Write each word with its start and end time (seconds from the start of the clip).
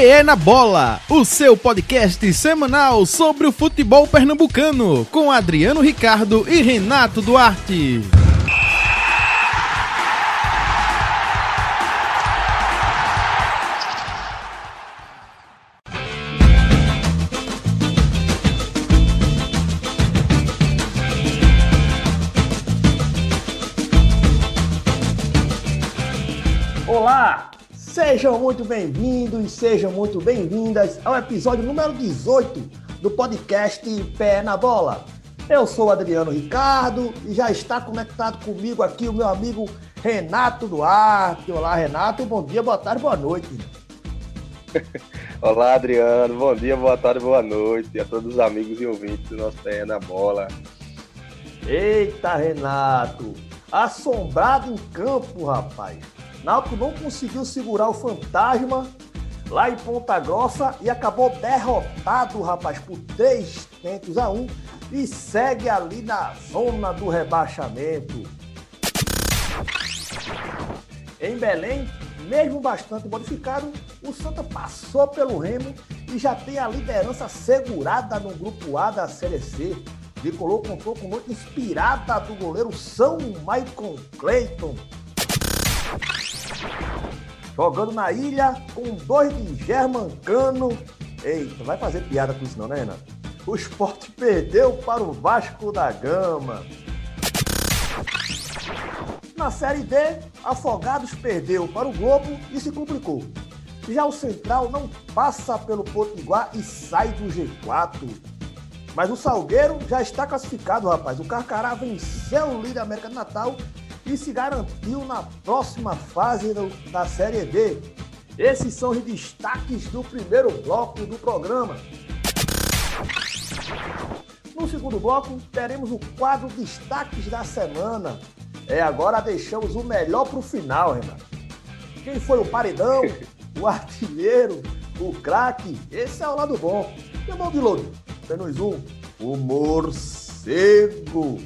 PE 0.00 0.22
na 0.22 0.34
Bola, 0.34 0.98
o 1.10 1.26
seu 1.26 1.54
podcast 1.54 2.32
semanal 2.32 3.04
sobre 3.04 3.46
o 3.46 3.52
futebol 3.52 4.06
pernambucano, 4.06 5.06
com 5.10 5.30
Adriano 5.30 5.82
Ricardo 5.82 6.46
e 6.48 6.62
Renato 6.62 7.20
Duarte. 7.20 8.00
Sejam 28.10 28.40
muito 28.40 28.64
bem-vindos 28.64 29.44
e 29.44 29.48
sejam 29.48 29.92
muito 29.92 30.20
bem-vindas 30.20 30.98
ao 31.04 31.16
episódio 31.16 31.62
número 31.62 31.92
18 31.92 32.58
do 33.00 33.08
podcast 33.08 33.88
Pé 34.18 34.42
na 34.42 34.56
Bola. 34.56 35.04
Eu 35.48 35.64
sou 35.64 35.92
Adriano 35.92 36.32
Ricardo 36.32 37.14
e 37.24 37.32
já 37.32 37.52
está 37.52 37.80
conectado 37.80 38.44
comigo 38.44 38.82
aqui 38.82 39.08
o 39.08 39.12
meu 39.12 39.28
amigo 39.28 39.70
Renato 40.02 40.66
Duarte. 40.66 41.52
Olá, 41.52 41.76
Renato, 41.76 42.26
bom 42.26 42.42
dia, 42.42 42.60
boa 42.64 42.76
tarde, 42.76 43.00
boa 43.00 43.16
noite. 43.16 43.46
Olá, 45.40 45.74
Adriano, 45.74 46.36
bom 46.36 46.56
dia, 46.56 46.76
boa 46.76 46.98
tarde, 46.98 47.20
boa 47.20 47.42
noite 47.42 48.00
a 48.00 48.04
todos 48.04 48.34
os 48.34 48.40
amigos 48.40 48.80
e 48.80 48.86
ouvintes 48.86 49.28
do 49.28 49.36
nosso 49.36 49.58
Pé 49.58 49.84
na 49.84 50.00
Bola. 50.00 50.48
Eita, 51.64 52.34
Renato, 52.34 53.34
assombrado 53.70 54.72
em 54.72 54.76
campo, 54.92 55.44
rapaz. 55.44 56.19
Náutico 56.44 56.76
não 56.76 56.92
conseguiu 56.92 57.44
segurar 57.44 57.88
o 57.88 57.94
fantasma 57.94 58.86
lá 59.50 59.68
em 59.68 59.76
Ponta 59.76 60.18
Grossa 60.18 60.74
e 60.80 60.88
acabou 60.88 61.30
derrotado, 61.30 62.40
rapaz, 62.40 62.78
por 62.78 62.98
três 63.16 63.68
tentos 63.82 64.16
a 64.16 64.30
um 64.30 64.46
e 64.92 65.06
segue 65.06 65.68
ali 65.68 66.02
na 66.02 66.34
zona 66.50 66.92
do 66.92 67.08
rebaixamento. 67.08 68.22
Em 71.20 71.36
Belém, 71.36 71.88
mesmo 72.28 72.60
bastante 72.60 73.06
modificado, 73.08 73.70
o 74.02 74.12
Santa 74.12 74.42
passou 74.42 75.06
pelo 75.08 75.38
Remo 75.38 75.74
e 76.08 76.18
já 76.18 76.34
tem 76.34 76.58
a 76.58 76.68
liderança 76.68 77.28
segurada 77.28 78.18
no 78.18 78.30
grupo 78.30 78.78
A 78.78 78.90
da 78.90 79.08
Série 79.08 79.40
C. 79.40 79.76
Contou 80.38 80.94
com 80.94 81.08
noite 81.08 81.32
inspirada 81.32 82.20
do 82.20 82.34
goleiro 82.34 82.72
São 82.74 83.16
Michael 83.18 83.96
Clayton. 84.18 84.74
Jogando 87.60 87.92
na 87.92 88.10
ilha 88.10 88.56
com 88.74 88.94
dois 89.04 89.36
de 89.36 89.66
Germancano. 89.66 90.70
Eita, 91.22 91.62
vai 91.62 91.76
fazer 91.76 92.00
piada 92.08 92.32
com 92.32 92.42
isso 92.42 92.58
não, 92.58 92.66
né, 92.66 92.76
Renato? 92.76 93.02
O 93.46 93.54
esporte 93.54 94.10
perdeu 94.16 94.72
para 94.78 95.02
o 95.02 95.12
Vasco 95.12 95.70
da 95.70 95.92
Gama. 95.92 96.64
Na 99.36 99.50
Série 99.50 99.82
D, 99.82 99.94
Afogados 100.42 101.14
perdeu 101.16 101.68
para 101.68 101.86
o 101.86 101.92
Globo 101.92 102.30
e 102.50 102.58
se 102.58 102.72
complicou. 102.72 103.22
Já 103.86 104.06
o 104.06 104.12
Central 104.12 104.70
não 104.70 104.88
passa 105.14 105.58
pelo 105.58 105.84
Potiguar 105.84 106.48
e 106.54 106.62
sai 106.62 107.08
do 107.08 107.26
G4. 107.26 108.08
Mas 108.94 109.10
o 109.10 109.16
Salgueiro 109.16 109.76
já 109.86 110.00
está 110.00 110.26
classificado, 110.26 110.88
rapaz. 110.88 111.20
O 111.20 111.26
Carcará 111.26 111.74
venceu 111.74 112.46
o 112.52 112.62
líder 112.62 112.80
América 112.80 113.10
do 113.10 113.14
Natal 113.14 113.54
e 114.12 114.16
se 114.16 114.32
garantiu 114.32 115.04
na 115.04 115.22
próxima 115.44 115.94
fase 115.94 116.52
do, 116.52 116.68
da 116.90 117.06
Série 117.06 117.44
D. 117.44 117.78
Esses 118.36 118.74
são 118.74 118.90
os 118.90 119.02
destaques 119.02 119.84
do 119.84 120.02
primeiro 120.02 120.50
bloco 120.62 121.06
do 121.06 121.16
programa. 121.16 121.76
No 124.58 124.68
segundo 124.68 124.98
bloco, 124.98 125.38
teremos 125.52 125.92
o 125.92 126.00
quadro 126.18 126.48
Destaques 126.48 127.26
da 127.26 127.44
Semana. 127.44 128.18
É, 128.66 128.80
agora 128.80 129.20
deixamos 129.20 129.76
o 129.76 129.84
melhor 129.84 130.26
para 130.26 130.38
o 130.38 130.42
final, 130.42 130.94
Renato. 130.94 131.24
Quem 132.02 132.18
foi 132.18 132.38
o 132.38 132.44
paredão, 132.44 133.02
o 133.58 133.66
artilheiro, 133.66 134.62
o 134.98 135.12
craque? 135.14 135.78
Esse 135.90 136.22
é 136.22 136.28
o 136.28 136.36
lado 136.36 136.58
bom. 136.58 136.92
O 137.28 137.36
mão 137.36 137.50
de 137.50 137.58
louro? 137.58 137.90
Menos 138.28 138.58
um, 138.58 138.80
o 139.18 139.36
morcego. 139.36 141.38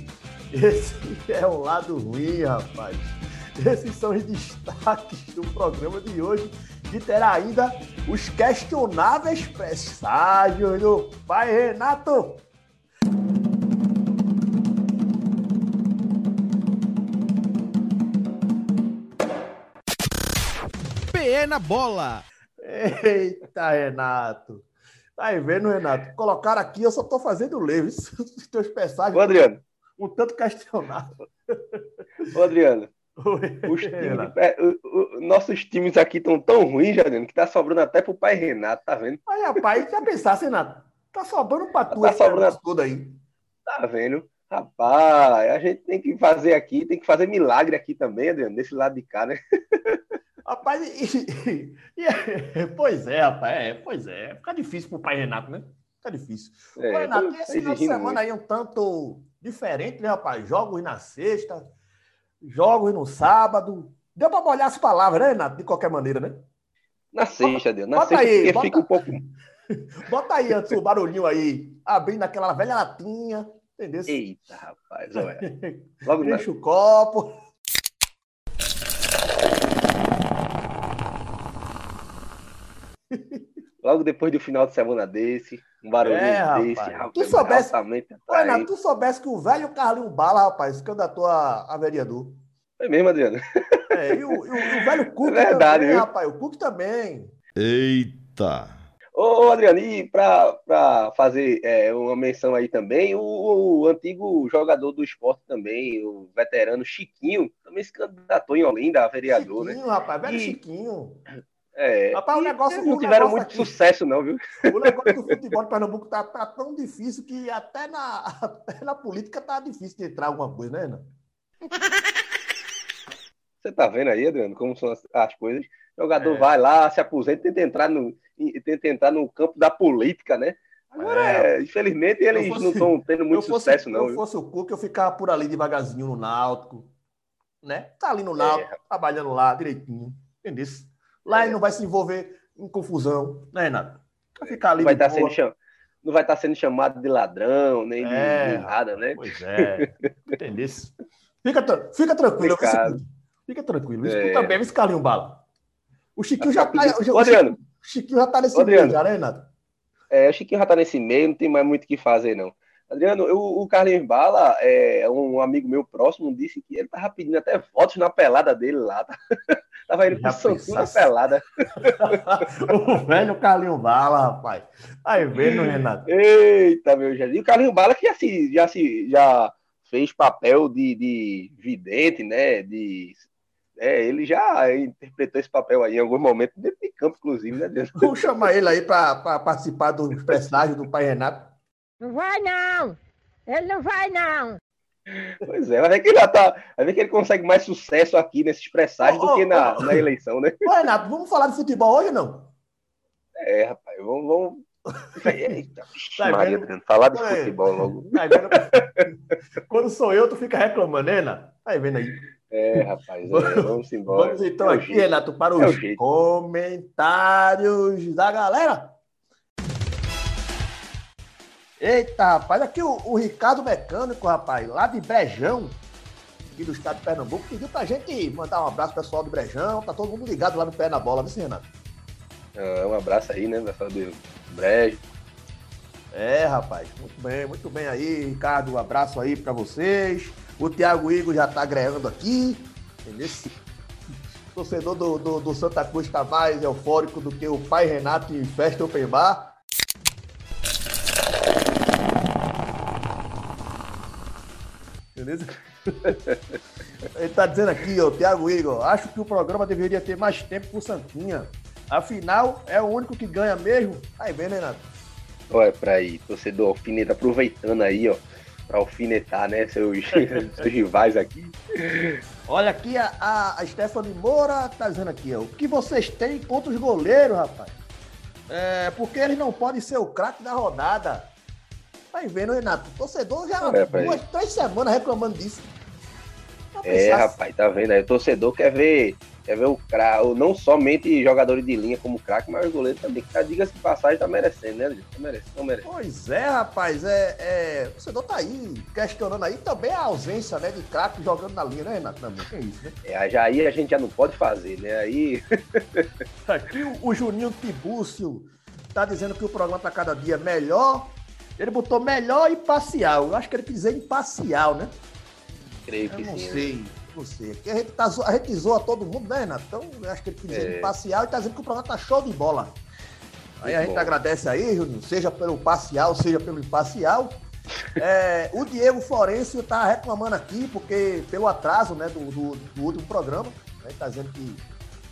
Esse 0.54 0.94
é 1.32 1.44
o 1.44 1.62
lado 1.62 1.98
ruim, 1.98 2.44
rapaz. 2.44 2.96
Esses 3.66 3.96
são 3.96 4.14
os 4.14 4.22
destaques 4.22 5.34
do 5.34 5.42
programa 5.52 6.00
de 6.00 6.22
hoje, 6.22 6.48
que 6.92 7.00
terá 7.00 7.32
ainda 7.32 7.72
os 8.08 8.28
questionáveis 8.28 9.48
presságios 9.48 10.80
do 10.80 11.10
pai 11.26 11.50
Renato. 11.50 12.36
PE 21.10 21.46
na 21.48 21.58
Bola. 21.58 22.22
Eita, 23.02 23.70
Renato. 23.70 24.62
Tá 25.16 25.26
aí 25.26 25.40
vendo, 25.40 25.68
Renato? 25.68 26.14
Colocaram 26.14 26.62
aqui, 26.62 26.84
eu 26.84 26.92
só 26.92 27.02
tô 27.02 27.18
fazendo 27.18 27.58
ler. 27.58 27.82
Os 27.86 28.46
teus 28.46 28.68
presságios. 28.68 29.16
Ô, 29.16 29.20
Adriano. 29.20 29.60
Um 29.98 30.08
tanto 30.08 30.36
questionado. 30.36 31.28
Ô, 32.34 32.42
Adriano. 32.42 32.88
Os 33.70 33.80
times 33.80 34.18
de, 34.34 34.62
o, 34.62 35.18
o, 35.18 35.20
nossos 35.20 35.64
times 35.64 35.96
aqui 35.96 36.18
estão 36.18 36.40
tão 36.40 36.64
ruins, 36.64 36.98
Adriano, 36.98 37.26
que 37.26 37.34
tá 37.34 37.46
sobrando 37.46 37.80
até 37.80 38.02
pro 38.02 38.12
pai 38.12 38.34
Renato, 38.34 38.84
tá 38.84 38.96
vendo? 38.96 39.20
Aí, 39.28 39.42
rapaz, 39.42 39.88
já 39.88 40.02
pensasse, 40.02 40.44
Renato? 40.44 40.82
Tá 41.12 41.24
sobrando 41.24 41.70
pra 41.70 41.84
tu 41.84 42.00
tá 42.00 42.12
sobrando 42.12 42.58
tudo 42.62 42.82
aí. 42.82 43.08
Tá 43.64 43.86
vendo? 43.86 44.28
Rapaz, 44.50 45.50
a 45.50 45.58
gente 45.60 45.82
tem 45.82 46.00
que 46.00 46.18
fazer 46.18 46.54
aqui, 46.54 46.84
tem 46.84 46.98
que 46.98 47.06
fazer 47.06 47.28
milagre 47.28 47.76
aqui 47.76 47.94
também, 47.94 48.30
Adriano, 48.30 48.56
desse 48.56 48.74
lado 48.74 48.96
de 48.96 49.02
cá, 49.02 49.24
né? 49.26 49.38
Rapaz, 50.46 50.82
e, 50.82 51.26
e, 51.48 52.02
e, 52.02 52.66
pois 52.76 53.06
é, 53.06 53.20
rapaz, 53.20 53.56
é, 53.56 53.74
pois 53.74 54.06
é. 54.06 54.34
Fica 54.34 54.52
difícil 54.52 54.90
pro 54.90 54.98
pai 54.98 55.16
Renato, 55.16 55.50
né? 55.50 55.64
Fica 55.96 56.10
difícil. 56.10 56.52
É, 56.78 56.90
Ô, 56.92 56.98
Renato, 56.98 57.34
esse 57.36 57.58
final 57.60 57.74
de 57.74 57.80
semana 57.80 58.02
muito. 58.02 58.18
aí 58.18 58.28
é 58.28 58.34
um 58.34 58.38
tanto 58.38 59.22
diferente, 59.44 60.00
né, 60.00 60.08
rapaz? 60.08 60.48
Jogos 60.48 60.82
na 60.82 60.98
sexta, 60.98 61.70
jogos 62.42 62.94
no 62.94 63.04
sábado. 63.04 63.94
Deu 64.16 64.30
para 64.30 64.40
molhar 64.40 64.68
as 64.68 64.78
palavras, 64.78 65.20
né, 65.20 65.28
Renato? 65.28 65.56
De 65.56 65.64
qualquer 65.64 65.90
maneira, 65.90 66.18
né? 66.18 66.34
Na 67.12 67.26
sexta, 67.26 67.72
Deus. 67.72 67.88
Na 67.88 67.98
bota 67.98 68.16
sexta, 68.16 68.26
aí, 68.26 68.52
bota... 68.52 68.66
fica 68.66 68.78
um 68.78 68.82
pouco. 68.82 69.10
bota 70.10 70.34
aí 70.34 70.52
antes 70.52 70.72
o 70.72 70.80
barulhinho 70.80 71.26
aí, 71.26 71.70
abrindo 71.84 72.22
aquela 72.22 72.52
velha 72.54 72.74
latinha, 72.74 73.46
entendeu? 73.74 74.02
Eita, 74.06 74.56
rapaz, 74.56 75.14
olha. 75.14 75.38
Logo 76.06 76.24
Deixa 76.24 76.50
na... 76.50 76.56
o 76.56 76.60
copo. 76.60 77.43
Logo 83.94 84.02
depois 84.02 84.32
do 84.32 84.40
final 84.40 84.66
de 84.66 84.74
semana 84.74 85.06
desse, 85.06 85.62
um 85.84 85.88
barulhinho 85.88 86.20
é, 86.20 86.62
desse, 86.62 86.82
rapaz. 86.82 87.12
Tu 87.14 87.24
soubesse, 87.26 87.72
Olha, 88.26 88.66
tu 88.66 88.76
soubesse 88.76 89.20
que 89.20 89.28
o 89.28 89.38
velho 89.38 89.68
Carlinho 89.68 90.10
Bala, 90.10 90.42
rapaz, 90.46 90.82
candidatou 90.82 91.26
a, 91.26 91.72
a 91.72 91.76
vereador. 91.76 92.32
É 92.80 92.88
mesmo, 92.88 93.08
Adriano? 93.08 93.38
É, 93.90 94.16
e 94.16 94.24
o, 94.24 94.46
e 94.46 94.50
o, 94.50 94.54
o 94.54 94.84
velho 94.84 95.12
Cook 95.14 95.28
é 95.28 95.30
verdade, 95.30 95.84
também, 95.84 95.88
viu? 95.90 95.98
rapaz, 95.98 96.28
o 96.28 96.32
Cook 96.32 96.56
também. 96.56 97.30
Eita! 97.54 98.68
Ô, 99.14 99.52
Adriano, 99.52 99.78
e 99.78 100.08
para 100.08 101.12
fazer 101.16 101.60
é, 101.62 101.94
uma 101.94 102.16
menção 102.16 102.52
aí 102.52 102.66
também, 102.66 103.14
o, 103.14 103.20
o, 103.22 103.86
antigo 103.86 104.48
jogador 104.50 104.90
do 104.90 105.04
esporte 105.04 105.44
também, 105.46 106.04
o 106.04 106.28
veterano 106.34 106.84
Chiquinho, 106.84 107.48
também 107.62 107.84
se 107.84 107.92
candidatou 107.92 108.56
em 108.56 108.64
Olinda 108.64 109.04
a 109.04 109.08
vereador, 109.08 109.68
Chiquinho, 109.68 109.86
né? 109.86 109.92
rapaz, 109.92 110.20
velho 110.20 110.36
e... 110.36 110.40
Chiquinho. 110.40 111.12
É, 111.76 112.12
Rapaz, 112.14 112.38
o 112.38 112.42
negócio, 112.42 112.84
não 112.84 112.98
tiveram 112.98 113.28
muito 113.28 113.42
aqui, 113.42 113.56
sucesso, 113.56 114.06
não, 114.06 114.22
viu? 114.22 114.36
O 114.72 114.78
negócio 114.78 115.14
do 115.14 115.22
futebol 115.28 115.64
de 115.64 115.68
Pernambuco 115.68 116.06
tá, 116.06 116.22
tá, 116.22 116.46
tão 116.46 116.72
difícil 116.72 117.24
que 117.24 117.50
até 117.50 117.88
na, 117.88 118.20
até 118.40 118.84
na 118.84 118.94
política 118.94 119.40
tá 119.40 119.58
difícil 119.58 119.98
de 119.98 120.04
entrar 120.04 120.28
alguma 120.28 120.54
coisa, 120.54 120.72
né, 120.72 120.80
Renan? 120.82 121.02
Você 123.60 123.72
tá 123.72 123.88
vendo 123.88 124.08
aí, 124.08 124.26
Adriano, 124.26 124.54
como 124.54 124.76
são 124.76 124.92
as, 124.92 125.04
as 125.12 125.34
coisas? 125.34 125.64
O 125.96 126.02
jogador 126.02 126.36
é. 126.36 126.38
vai 126.38 126.58
lá, 126.58 126.90
se 126.90 127.00
aposenta, 127.00 127.42
tenta 127.42 127.60
entrar, 127.60 127.88
no, 127.88 128.16
tenta 128.64 128.88
entrar 128.88 129.10
no 129.10 129.28
campo 129.28 129.58
da 129.58 129.70
política, 129.70 130.38
né? 130.38 130.54
Agora, 130.90 131.56
é. 131.56 131.62
infelizmente, 131.62 132.22
eles 132.22 132.46
fosse, 132.46 132.62
não 132.62 132.70
estão 132.70 133.00
tendo 133.00 133.24
muito 133.24 133.46
fosse, 133.46 133.64
sucesso, 133.64 133.90
não. 133.90 134.04
Se 134.04 134.10
eu 134.12 134.14
fosse 134.14 134.36
o 134.36 134.42
Cuca, 134.44 134.74
eu 134.74 134.78
ficava 134.78 135.16
por 135.16 135.28
ali 135.28 135.48
devagarzinho 135.48 136.06
no 136.06 136.16
Náutico, 136.16 136.86
né? 137.60 137.90
Tá 137.98 138.10
ali 138.10 138.22
no 138.22 138.36
Náutico, 138.36 138.72
é. 138.72 138.78
trabalhando 138.88 139.32
lá 139.32 139.54
direitinho, 139.54 140.14
entendeu? 140.38 140.66
Lá 141.24 141.44
ele 141.44 141.52
não 141.52 141.60
vai 141.60 141.72
se 141.72 141.82
envolver 141.82 142.36
em 142.56 142.68
confusão, 142.68 143.48
né, 143.52 143.64
Renato? 143.64 144.00
Vai 144.38 144.48
ficar 144.48 144.72
ali. 144.72 144.84
Vai 144.84 144.94
estar 144.94 145.08
tá 145.08 145.14
sendo 145.14 145.30
cham... 145.30 145.54
Não 146.02 146.12
vai 146.12 146.22
estar 146.22 146.34
tá 146.34 146.40
sendo 146.40 146.54
chamado 146.54 147.00
de 147.00 147.08
ladrão, 147.08 147.86
nem 147.86 148.04
é, 148.04 148.56
de 148.56 148.58
nada, 148.58 148.96
né? 148.96 149.14
Pois 149.14 149.40
é. 149.40 149.94
Entendeu? 150.30 150.68
Fica, 150.68 151.90
fica 151.94 152.14
tranquilo. 152.14 152.56
Fica, 153.46 153.62
tranquilo. 153.62 154.06
Escuta 154.06 154.38
é. 154.40 154.46
bem, 154.46 154.60
esse 154.60 154.72
Carlinho 154.72 155.00
Bala. 155.00 155.42
O 156.14 156.22
Chiquinho 156.22 156.52
já 156.52 156.66
tá. 156.66 156.82
O, 157.12 157.18
Adriano. 157.18 157.58
Chiquinho 157.82 158.18
já 158.18 158.26
tá 158.26 158.40
nesse 158.40 158.60
Adriano, 158.60 158.88
meio, 158.88 158.92
já, 158.92 159.04
né, 159.04 159.12
Renato? 159.12 159.46
É, 160.10 160.30
o 160.30 160.32
Chiquinho 160.32 160.60
já 160.60 160.66
tá 160.66 160.76
nesse 160.76 161.00
meio, 161.00 161.28
não 161.28 161.34
tem 161.34 161.48
mais 161.48 161.66
muito 161.66 161.84
o 161.84 161.86
que 161.86 161.96
fazer, 161.96 162.34
não. 162.34 162.52
Adriano, 162.90 163.26
eu, 163.26 163.38
o 163.38 163.66
Carlinhos 163.66 164.06
Bala, 164.06 164.56
é, 164.60 165.08
um 165.10 165.40
amigo 165.40 165.68
meu 165.68 165.84
próximo, 165.84 166.34
disse 166.34 166.62
que 166.62 166.76
ele 166.78 166.88
tava 166.88 167.10
pedindo 167.10 167.36
até 167.38 167.58
fotos 167.58 167.96
na 167.96 168.08
pelada 168.08 168.54
dele 168.54 168.78
lá. 168.78 169.04
Tá? 169.04 169.18
Tava 169.86 170.06
indo 170.06 170.20
pro 170.20 170.32
Santos 170.32 170.68
na 170.68 170.86
pelada. 170.86 171.42
o 172.86 173.06
velho 173.06 173.38
Carlinhos 173.38 173.80
Bala, 173.80 174.20
rapaz. 174.20 174.62
Aí 175.04 175.24
vendo, 175.26 175.62
Renato. 175.62 176.08
Eita, 176.10 176.96
meu 176.96 177.16
Jesus. 177.16 177.36
E 177.36 177.40
o 177.40 177.44
Carlinhos 177.44 177.74
Bala 177.74 177.94
que 177.94 178.06
já 178.06 178.14
se, 178.14 178.52
já 178.52 178.68
se 178.68 179.10
já 179.10 179.52
fez 179.90 180.12
papel 180.12 180.68
de, 180.68 180.94
de 180.94 181.52
vidente, 181.58 182.22
né? 182.22 182.62
De 182.62 183.14
é, 183.78 184.04
ele 184.04 184.24
já 184.24 184.72
interpretou 184.74 185.40
esse 185.40 185.50
papel 185.50 185.82
aí 185.82 185.96
em 185.96 185.98
algum 185.98 186.18
momento, 186.18 186.52
dentro 186.56 186.78
de 186.80 186.92
campo, 186.92 187.16
inclusive, 187.18 187.56
né? 187.56 187.86
Vamos 187.94 188.20
chamar 188.20 188.54
ele 188.54 188.68
aí 188.68 188.82
para 188.82 189.38
participar 189.40 189.90
dos 189.90 190.22
presságios 190.22 190.76
do 190.76 190.88
pai 190.88 191.04
Renato. 191.04 191.52
Não 191.98 192.12
vai 192.12 192.40
não! 192.40 192.96
Ele 193.46 193.66
não 193.66 193.82
vai 193.82 194.08
não! 194.10 194.58
Pois 195.44 195.70
é, 195.70 195.80
vai 195.80 195.90
ver 195.90 196.00
que 196.00 196.08
ele 196.08 196.18
já 196.18 196.28
tá. 196.28 196.56
Vai 196.76 196.86
ver 196.86 196.94
que 196.94 197.00
ele 197.00 197.08
consegue 197.08 197.46
mais 197.46 197.62
sucesso 197.62 198.16
aqui 198.16 198.42
nesses 198.42 198.68
presságios 198.68 199.22
oh, 199.22 199.26
do 199.26 199.34
que 199.34 199.44
na, 199.44 199.76
oh, 199.76 199.82
na 199.82 199.94
eleição, 199.94 200.40
né? 200.40 200.52
Ô, 200.66 200.70
Renato, 200.70 201.10
vamos 201.10 201.28
falar 201.28 201.48
de 201.48 201.56
futebol 201.56 201.96
hoje 201.96 202.08
ou 202.08 202.14
não? 202.14 202.48
É, 203.36 203.64
rapaz, 203.64 203.98
vamos. 203.98 204.26
vamos... 204.26 204.54
Eita, 205.24 205.82
tá 206.16 206.30
Maria, 206.30 206.58
vendo? 206.58 206.82
falar 206.86 207.10
de 207.10 207.22
é. 207.22 207.36
futebol 207.36 207.72
logo. 207.72 208.10
Tá 208.12 208.28
Quando 209.68 209.90
sou 209.90 210.12
eu, 210.12 210.28
tu 210.28 210.36
fica 210.36 210.58
reclamando, 210.58 211.10
né, 211.10 211.16
Renato? 211.16 211.52
Tá 211.64 211.76
vendo 211.76 211.98
aí? 211.98 212.08
É, 212.50 212.82
rapaz, 212.82 213.24
é, 213.24 213.62
vamos 213.62 213.90
embora. 213.92 214.26
Vamos 214.26 214.42
então 214.42 214.70
é 214.70 214.74
aqui, 214.76 214.86
jeito. 214.86 215.00
Renato, 215.00 215.32
para 215.34 215.54
é 215.54 215.66
os 215.66 215.76
comentários 215.96 218.14
da 218.14 218.30
galera. 218.30 218.93
Eita, 221.84 222.24
rapaz, 222.24 222.62
aqui 222.62 222.82
o, 222.82 222.98
o, 223.04 223.18
Ricardo 223.18 223.62
Mecânico, 223.62 224.26
rapaz, 224.26 224.66
lá 224.66 224.86
de 224.86 225.02
Brejão, 225.02 225.68
aqui 226.50 226.64
do 226.64 226.72
estado 226.72 226.96
de 226.96 227.04
Pernambuco, 227.04 227.44
pediu 227.46 227.68
pra 227.68 227.84
gente 227.84 228.30
mandar 228.30 228.64
um 228.64 228.68
abraço 228.68 228.94
pro 228.94 229.02
pessoal 229.02 229.22
do 229.22 229.28
Brejão, 229.28 229.82
tá 229.82 229.92
todo 229.92 230.08
mundo 230.08 230.24
ligado 230.24 230.56
lá 230.56 230.64
no 230.64 230.72
pé 230.72 230.88
na 230.88 230.98
bola, 230.98 231.22
viu, 231.22 231.42
Renato? 231.42 231.68
É, 232.54 232.86
um 232.86 232.94
abraço 232.94 233.32
aí, 233.32 233.46
né, 233.46 233.60
pessoal 233.60 233.90
do 233.90 234.10
Brejo. 234.52 234.96
É, 236.14 236.46
rapaz, 236.46 236.88
muito 236.98 237.20
bem, 237.20 237.46
muito 237.46 237.68
bem 237.68 237.86
aí, 237.86 238.24
Ricardo, 238.30 238.72
um 238.72 238.78
abraço 238.78 239.20
aí 239.20 239.36
pra 239.36 239.52
vocês. 239.52 240.32
O 240.58 240.70
Thiago 240.70 241.12
Igor 241.12 241.34
já 241.34 241.46
tá 241.46 241.66
greando 241.66 242.08
aqui, 242.08 242.56
entendeu? 243.00 243.28
O 244.48 244.54
torcedor 244.54 244.94
do, 244.94 245.18
do, 245.18 245.38
do 245.38 245.54
Santa 245.54 245.84
Cruz 245.84 246.08
tá 246.08 246.24
mais 246.24 246.62
eufórico 246.62 247.20
do 247.20 247.30
que 247.30 247.46
o 247.46 247.58
pai 247.58 247.84
Renato 247.84 248.34
em 248.34 248.42
festa 248.42 248.82
open 248.82 249.04
bar. 249.04 249.53
Beleza? 255.24 255.46
Ele 257.16 257.28
tá 257.30 257.46
dizendo 257.46 257.70
aqui, 257.70 257.98
ó, 258.00 258.10
Tiago 258.10 258.50
Igor, 258.50 258.84
acho 258.84 259.08
que 259.08 259.20
o 259.20 259.24
programa 259.24 259.66
deveria 259.66 260.00
ter 260.00 260.16
mais 260.16 260.42
tempo 260.42 260.66
pro 260.66 260.82
Santinha. 260.82 261.46
Afinal, 261.90 262.62
é 262.66 262.80
o 262.80 262.86
único 262.86 263.16
que 263.16 263.26
ganha 263.26 263.56
mesmo. 263.56 264.00
Aí 264.18 264.32
vem, 264.32 264.48
né, 264.48 264.56
Renato? 264.56 264.78
Olha 265.50 265.72
pra 265.72 265.92
aí, 265.92 266.18
torcedor 266.18 266.68
alfineta, 266.68 267.12
aproveitando 267.12 267.82
aí, 267.82 268.08
ó, 268.08 268.16
pra 268.66 268.78
alfinetar, 268.78 269.48
né, 269.48 269.66
seus, 269.68 269.98
seus 270.10 270.66
rivais 270.66 271.16
aqui. 271.16 271.50
Olha 272.46 272.70
aqui, 272.70 272.96
a, 272.96 273.12
a, 273.20 273.60
a 273.60 273.66
Stephanie 273.66 274.14
Moura 274.14 274.68
tá 274.68 274.88
dizendo 274.88 275.10
aqui, 275.10 275.34
ó, 275.34 275.40
o 275.40 275.48
que 275.48 275.66
vocês 275.66 276.08
têm 276.08 276.38
contra 276.38 276.70
os 276.70 276.76
goleiros, 276.76 277.36
rapaz? 277.36 277.70
É, 278.48 278.90
porque 278.90 279.18
eles 279.18 279.38
não 279.38 279.52
podem 279.52 279.80
ser 279.80 279.98
o 279.98 280.06
craque 280.06 280.42
da 280.42 280.52
rodada. 280.52 281.33
Vai 282.14 282.28
vendo, 282.28 282.52
Renato. 282.52 282.88
Torcedor 282.96 283.48
já 283.48 283.72
é, 283.74 284.04
duas, 284.04 284.20
três 284.30 284.52
semanas 284.52 284.94
reclamando 284.94 285.36
disso. 285.36 285.60
É, 286.84 287.12
rapaz, 287.12 287.56
tá 287.56 287.68
vendo 287.68 287.90
aí? 287.90 288.02
O 288.02 288.06
torcedor 288.06 288.52
quer 288.52 288.70
ver, 288.70 289.16
quer 289.42 289.56
ver 289.56 289.66
o 289.66 289.76
craque, 289.76 290.32
não 290.36 290.54
somente 290.54 291.24
jogadores 291.24 291.66
de 291.66 291.74
linha 291.74 291.98
como 291.98 292.20
craque, 292.20 292.52
mas 292.52 292.66
o 292.66 292.70
goleiro 292.70 293.00
também, 293.00 293.20
que 293.20 293.32
tá, 293.32 293.42
diga-se 293.42 293.72
passagem, 293.78 294.16
tá 294.16 294.28
merecendo, 294.28 294.78
né, 294.78 294.96
Tá 295.12 295.18
merecendo, 295.18 295.50
não 295.56 295.64
merece. 295.64 295.88
Pois 295.88 296.30
é, 296.30 296.48
rapaz, 296.48 297.02
é, 297.02 297.36
é, 297.40 297.86
o 297.88 297.90
torcedor 297.94 298.22
tá 298.22 298.36
aí 298.36 298.74
questionando 298.94 299.42
aí 299.42 299.56
também 299.56 299.90
a 299.90 300.02
ausência, 300.02 300.60
né, 300.60 300.70
de 300.70 300.82
craque 300.82 301.20
jogando 301.20 301.54
na 301.54 301.64
linha, 301.64 301.82
né, 301.82 301.94
Renato? 301.94 302.20
Também, 302.20 302.44
que 302.46 302.54
é 302.54 302.60
isso, 302.60 302.80
né? 302.84 302.92
É, 303.06 303.28
já 303.28 303.42
aí 303.42 303.66
a 303.66 303.72
gente 303.72 303.90
já 303.90 303.98
não 303.98 304.08
pode 304.08 304.36
fazer, 304.36 304.78
né? 304.78 304.98
Aí. 304.98 305.42
Aqui 306.46 306.84
o, 306.84 307.08
o 307.08 307.12
Juninho 307.12 307.52
Tibúcio 307.60 308.48
tá 308.92 309.04
dizendo 309.04 309.34
que 309.34 309.44
o 309.44 309.48
programa 309.48 309.80
tá 309.80 309.90
cada 309.90 310.14
dia 310.14 310.38
melhor 310.38 311.08
ele 311.58 311.70
botou 311.70 312.00
melhor 312.00 312.50
e 312.50 312.56
parcial. 312.56 313.28
Eu 313.28 313.36
acho 313.36 313.48
que 313.48 313.56
ele 313.56 313.62
quis 313.62 313.74
dizer 313.74 313.96
imparcial, 313.96 314.74
né? 314.74 314.88
Creio 315.84 316.10
que 316.10 316.22
eu 316.22 316.26
não 316.26 316.38
sim. 316.38 316.50
sei, 316.50 316.84
não 317.16 317.24
sei. 317.24 317.54
Porque 317.54 317.70
a 317.70 317.74
gente, 317.76 317.92
tá, 317.92 318.04
a 318.04 318.32
gente 318.32 318.54
zoa 318.54 318.80
todo 318.80 319.06
mundo, 319.06 319.28
né, 319.28 319.40
Renato? 319.40 319.64
Então, 319.66 319.90
eu 320.02 320.10
acho 320.10 320.22
que 320.22 320.30
ele 320.30 320.36
quis 320.36 320.50
dizer 320.50 320.74
é. 320.74 320.78
imparcial 320.78 321.24
e 321.24 321.26
tá 321.28 321.38
dizendo 321.38 321.54
que 321.54 321.60
o 321.60 321.64
programa 321.64 321.86
tá 321.86 321.98
show 321.98 322.22
de 322.22 322.32
bola. 322.32 322.72
Aí 323.62 323.74
a 323.74 323.80
gente 323.80 323.94
bom. 323.94 323.98
agradece 323.98 324.48
aí, 324.48 324.76
Juninho, 324.76 325.02
seja 325.02 325.30
pelo 325.30 325.56
parcial, 325.56 326.14
seja 326.14 326.38
pelo 326.40 326.58
imparcial. 326.58 327.30
É, 327.96 328.50
o 328.52 328.64
Diego 328.64 329.00
Florencio 329.00 329.62
tá 329.62 329.86
reclamando 329.86 330.34
aqui, 330.34 330.68
porque 330.68 331.24
pelo 331.30 331.46
atraso 331.46 331.94
né, 331.94 332.08
do, 332.08 332.30
do, 332.30 332.56
do 332.56 332.82
último 332.82 333.06
programa, 333.06 333.50
né, 333.82 333.90
tá 333.98 334.08
dizendo 334.08 334.30
que 334.32 334.54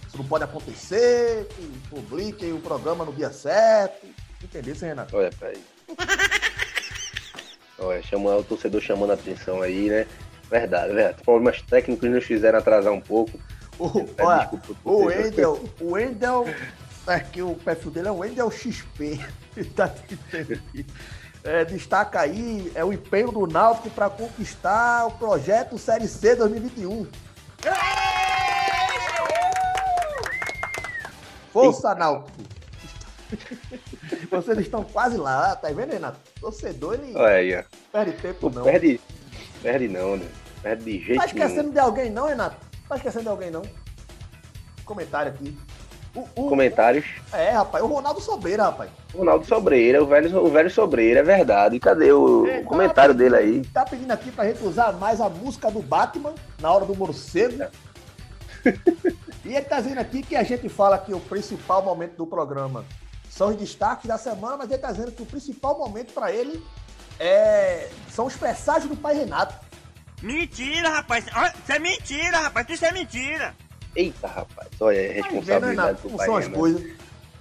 isso 0.06 0.18
não 0.18 0.24
pode 0.26 0.44
acontecer, 0.44 1.46
que 1.48 1.82
publiquem 1.88 2.52
o 2.52 2.60
programa 2.60 3.04
no 3.04 3.12
dia 3.12 3.32
certo. 3.32 4.06
Entendeu, 4.42 4.74
Renato? 4.74 5.16
Olha, 5.16 5.30
peraí. 5.38 5.62
Olha, 7.78 8.02
chama, 8.02 8.36
o 8.36 8.44
torcedor 8.44 8.80
chamando 8.80 9.10
a 9.10 9.14
atenção 9.14 9.60
aí, 9.60 9.88
né? 9.88 10.06
Verdade, 10.48 10.92
verdade. 10.92 11.22
Problemas 11.24 11.62
técnicos 11.62 12.08
nos 12.08 12.24
fizeram 12.24 12.58
atrasar 12.58 12.92
um 12.92 13.00
pouco. 13.00 13.38
O, 13.78 14.06
olha, 14.20 14.50
o 14.84 15.04
Wendel, 15.06 15.64
o 15.80 15.92
Wendel, 15.92 16.46
aqui 17.06 17.40
é 17.40 17.42
o 17.42 17.54
perfil 17.54 17.90
dele 17.90 18.08
é 18.08 18.10
o 18.10 18.18
Wendel 18.18 18.50
XP. 18.50 19.18
tá 19.74 19.92
é, 21.42 21.64
destaca 21.64 22.20
aí 22.20 22.70
é 22.74 22.84
o 22.84 22.92
empenho 22.92 23.32
do 23.32 23.46
Náutico 23.46 23.90
para 23.90 24.08
conquistar 24.08 25.06
o 25.06 25.12
projeto 25.12 25.78
Série 25.78 26.06
C 26.06 26.36
2021. 26.36 27.08
Força, 31.52 31.94
Náutico! 31.94 32.62
Vocês 34.30 34.59
estão 34.59 34.85
quase 34.85 35.16
lá, 35.16 35.56
tá 35.56 35.68
vendo, 35.68 35.92
Renato? 35.92 36.18
Torcedor, 36.40 36.95
ele 36.95 37.14
perde 37.90 38.12
tempo, 38.12 38.50
não. 38.50 38.64
Perde, 38.64 39.00
perde 39.62 39.88
não, 39.88 40.16
né? 40.16 40.26
Perde 40.62 40.85
de 40.85 41.04
jeito 41.04 41.18
Tá 41.18 41.26
esquecendo 41.26 41.62
nenhum. 41.62 41.73
de 41.73 41.78
alguém, 41.78 42.11
não, 42.11 42.26
Renato? 42.26 42.56
Tá 42.88 42.97
esquecendo 42.97 43.25
de 43.25 43.30
alguém, 43.30 43.50
não? 43.50 43.62
Comentário 44.85 45.33
aqui. 45.33 45.56
O, 46.14 46.21
o, 46.37 46.49
Comentários. 46.49 47.06
É, 47.33 47.50
rapaz, 47.50 47.83
o 47.83 47.87
Ronaldo 47.87 48.21
Sobreira, 48.21 48.64
rapaz. 48.64 48.90
Ronaldo 49.14 49.47
Sobreira, 49.47 50.02
o 50.02 50.06
velho, 50.06 50.45
o 50.45 50.50
velho 50.50 50.71
Sobreira, 50.71 51.21
é 51.21 51.23
verdade. 51.23 51.80
Cadê 51.80 52.12
o, 52.12 52.47
é, 52.47 52.62
comentário 52.62 53.14
dele 53.14 53.37
aí? 53.37 53.64
Tá 53.73 53.85
pedindo 53.85 54.11
aqui 54.11 54.30
pra 54.30 54.45
gente 54.45 54.62
usar 54.62 54.92
mais 54.92 55.21
a 55.21 55.28
música 55.30 55.71
do 55.71 55.80
Batman 55.80 56.35
na 56.61 56.71
hora 56.71 56.85
do 56.85 56.95
morcego. 56.95 57.62
É. 57.62 57.71
e 59.45 59.54
ele 59.54 59.62
tá 59.62 59.80
dizendo 59.80 59.99
aqui 59.99 60.23
que 60.23 60.37
a 60.37 60.42
gente 60.42 60.68
fala 60.68 60.99
que 60.99 61.14
o 61.14 61.21
principal 61.21 61.83
momento 61.83 62.14
do 62.16 62.26
programa 62.26 62.85
são 63.34 63.48
os 63.48 63.56
destaques 63.56 64.06
da 64.06 64.18
semana, 64.18 64.58
mas 64.58 64.66
ele 64.66 64.74
está 64.74 64.92
dizendo 64.92 65.10
que 65.10 65.22
o 65.22 65.26
principal 65.26 65.78
momento 65.78 66.12
para 66.12 66.30
ele 66.30 66.62
é... 67.18 67.88
são 68.10 68.26
os 68.26 68.36
presságios 68.36 68.90
do 68.90 68.96
pai 68.96 69.14
Renato. 69.14 69.54
Mentira, 70.22 70.90
rapaz! 70.90 71.24
Isso 71.26 71.72
é 71.72 71.78
mentira, 71.78 72.38
rapaz! 72.38 72.68
Isso 72.68 72.84
é 72.84 72.92
mentira! 72.92 73.54
Eita, 73.96 74.26
rapaz, 74.26 74.68
olha, 74.80 74.98
é 74.98 75.12
responsabilidade 75.12 76.02
do 76.02 76.10
pai 76.10 76.26
são 76.26 76.36
as 76.36 76.48
coisas. 76.48 76.92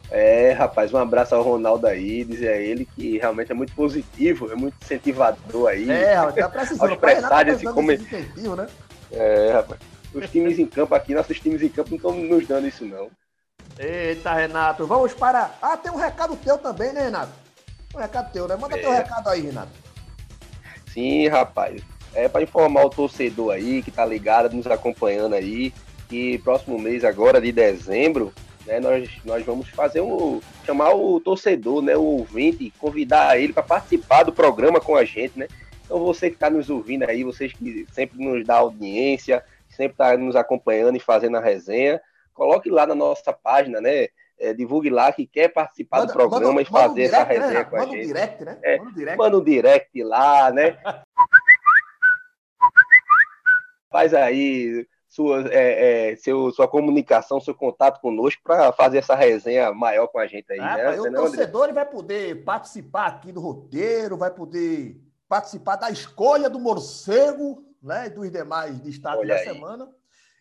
É, 0.10 0.52
rapaz, 0.54 0.94
um 0.94 0.98
abraço 0.98 1.36
ao 1.36 1.44
Ronaldo 1.44 1.88
aí, 1.88 2.24
dizer 2.24 2.50
a 2.50 2.58
ele 2.58 2.86
que 2.86 3.18
realmente 3.18 3.52
é 3.52 3.56
muito 3.56 3.74
positivo, 3.74 4.52
é 4.52 4.56
muito 4.56 4.76
incentivador 4.82 5.70
aí. 5.70 5.90
É, 5.90 6.16
tá 6.32 6.50
precisando. 6.50 6.94
Os 6.94 7.00
presságios, 7.00 7.62
tá 7.62 7.74
come... 7.74 7.96
incentivo, 7.96 8.56
né? 8.56 8.68
É, 9.12 9.52
rapaz. 9.54 9.80
Os 10.14 10.30
times 10.30 10.58
em 10.58 10.66
campo 10.66 10.96
aqui, 10.96 11.14
nossos 11.14 11.40
times 11.40 11.62
em 11.62 11.70
campo 11.70 11.90
não 11.92 11.98
estão 11.98 12.14
nos 12.14 12.48
dando 12.48 12.68
isso 12.68 12.86
não. 12.86 13.10
Eita, 13.82 14.32
Renato, 14.34 14.86
vamos 14.86 15.12
para. 15.12 15.50
Ah, 15.60 15.76
tem 15.76 15.92
um 15.92 15.96
recado 15.96 16.36
teu 16.36 16.56
também, 16.56 16.94
né, 16.94 17.06
Renato? 17.06 17.32
Um 17.96 17.98
recado 17.98 18.32
teu, 18.32 18.48
né? 18.48 18.56
Manda 18.56 18.78
é. 18.78 18.80
teu 18.80 18.92
recado 18.92 19.28
aí, 19.28 19.42
Renato. 19.42 19.72
Sim, 20.94 21.28
rapaz. 21.28 21.82
É 22.14 22.30
para 22.30 22.44
informar 22.44 22.86
o 22.86 22.92
torcedor 22.92 23.54
aí 23.54 23.82
que 23.82 23.90
tá 23.90 24.06
ligado, 24.06 24.56
nos 24.56 24.68
acompanhando 24.68 25.34
aí, 25.34 25.74
que 26.08 26.38
próximo 26.40 26.78
mês, 26.78 27.04
agora 27.04 27.42
de 27.42 27.52
dezembro, 27.52 28.32
né, 28.68 28.80
nós, 28.80 29.10
nós 29.26 29.44
vamos 29.44 29.68
fazer 29.70 30.02
um. 30.02 30.40
chamar 30.64 30.94
o 30.94 31.20
torcedor, 31.20 31.82
né, 31.82 31.98
o 31.98 32.04
ouvinte, 32.04 32.72
convidar 32.78 33.40
ele 33.40 33.52
para 33.52 33.64
participar 33.64 34.24
do 34.24 34.32
programa 34.32 34.80
com 34.80 34.96
a 34.96 35.04
gente, 35.04 35.40
né? 35.40 35.48
Então 35.84 36.00
você 36.00 36.30
que 36.30 36.36
está 36.36 36.52
nos 36.52 36.70
ouvindo 36.70 37.04
aí, 37.04 37.24
vocês 37.24 37.52
que 37.52 37.88
sempre 37.92 38.24
nos 38.24 38.46
dá 38.46 38.58
audiência, 38.58 39.44
sempre 39.70 39.94
está 39.94 40.16
nos 40.16 40.36
acompanhando 40.36 40.98
e 40.98 41.00
fazendo 41.00 41.38
a 41.38 41.42
resenha, 41.42 42.00
coloque 42.42 42.72
lá 42.72 42.88
na 42.88 42.96
nossa 42.96 43.32
página, 43.32 43.80
né? 43.80 44.08
é, 44.40 44.52
divulgue 44.56 44.90
lá 44.90 45.12
que 45.14 45.28
quer 45.28 45.50
participar 45.50 46.00
Manda- 46.00 46.12
do 46.14 46.18
programa 46.18 46.48
manda- 46.48 46.62
e 46.64 46.66
fazer 46.66 47.04
essa 47.04 47.24
direct, 47.24 47.40
né, 47.40 47.46
resenha 47.46 47.66
com 47.66 47.76
a 47.76 47.80
Manda 47.80 47.92
gente. 47.92 48.06
direct, 48.08 48.44
né? 48.44 48.60
É, 48.64 48.78
Manda 48.80 48.90
um 48.90 48.94
direct. 48.94 49.18
Manda 49.20 49.38
um 49.38 49.44
direct 49.44 50.04
lá, 50.04 50.52
né? 50.52 50.80
Faz 53.92 54.16
aí 54.16 54.88
sua, 55.08 55.48
é, 55.54 56.12
é, 56.12 56.16
seu, 56.16 56.50
sua 56.52 56.68
comunicação, 56.68 57.40
seu 57.40 57.54
contato 57.54 58.02
conosco 58.02 58.42
para 58.44 58.72
fazer 58.72 58.98
essa 58.98 59.14
resenha 59.14 59.72
maior 59.74 60.08
com 60.08 60.18
a 60.18 60.26
gente 60.26 60.52
aí, 60.52 60.60
Ah, 60.60 60.76
né? 60.78 61.00
o 61.00 61.06
André? 61.06 61.22
torcedor 61.22 61.66
ele 61.66 61.74
vai 61.74 61.86
poder 61.86 62.44
participar 62.44 63.06
aqui 63.08 63.32
do 63.32 63.40
roteiro, 63.42 64.18
vai 64.18 64.32
poder 64.32 65.00
participar 65.30 65.76
da 65.76 65.92
escolha 65.92 66.50
do 66.50 66.60
morcego, 66.60 67.64
né? 67.80 68.08
E 68.08 68.10
dos 68.10 68.32
demais 68.32 68.80
destaques 68.80 69.20
Olha 69.20 69.36
da 69.36 69.42
aí. 69.42 69.46
semana. 69.46 69.88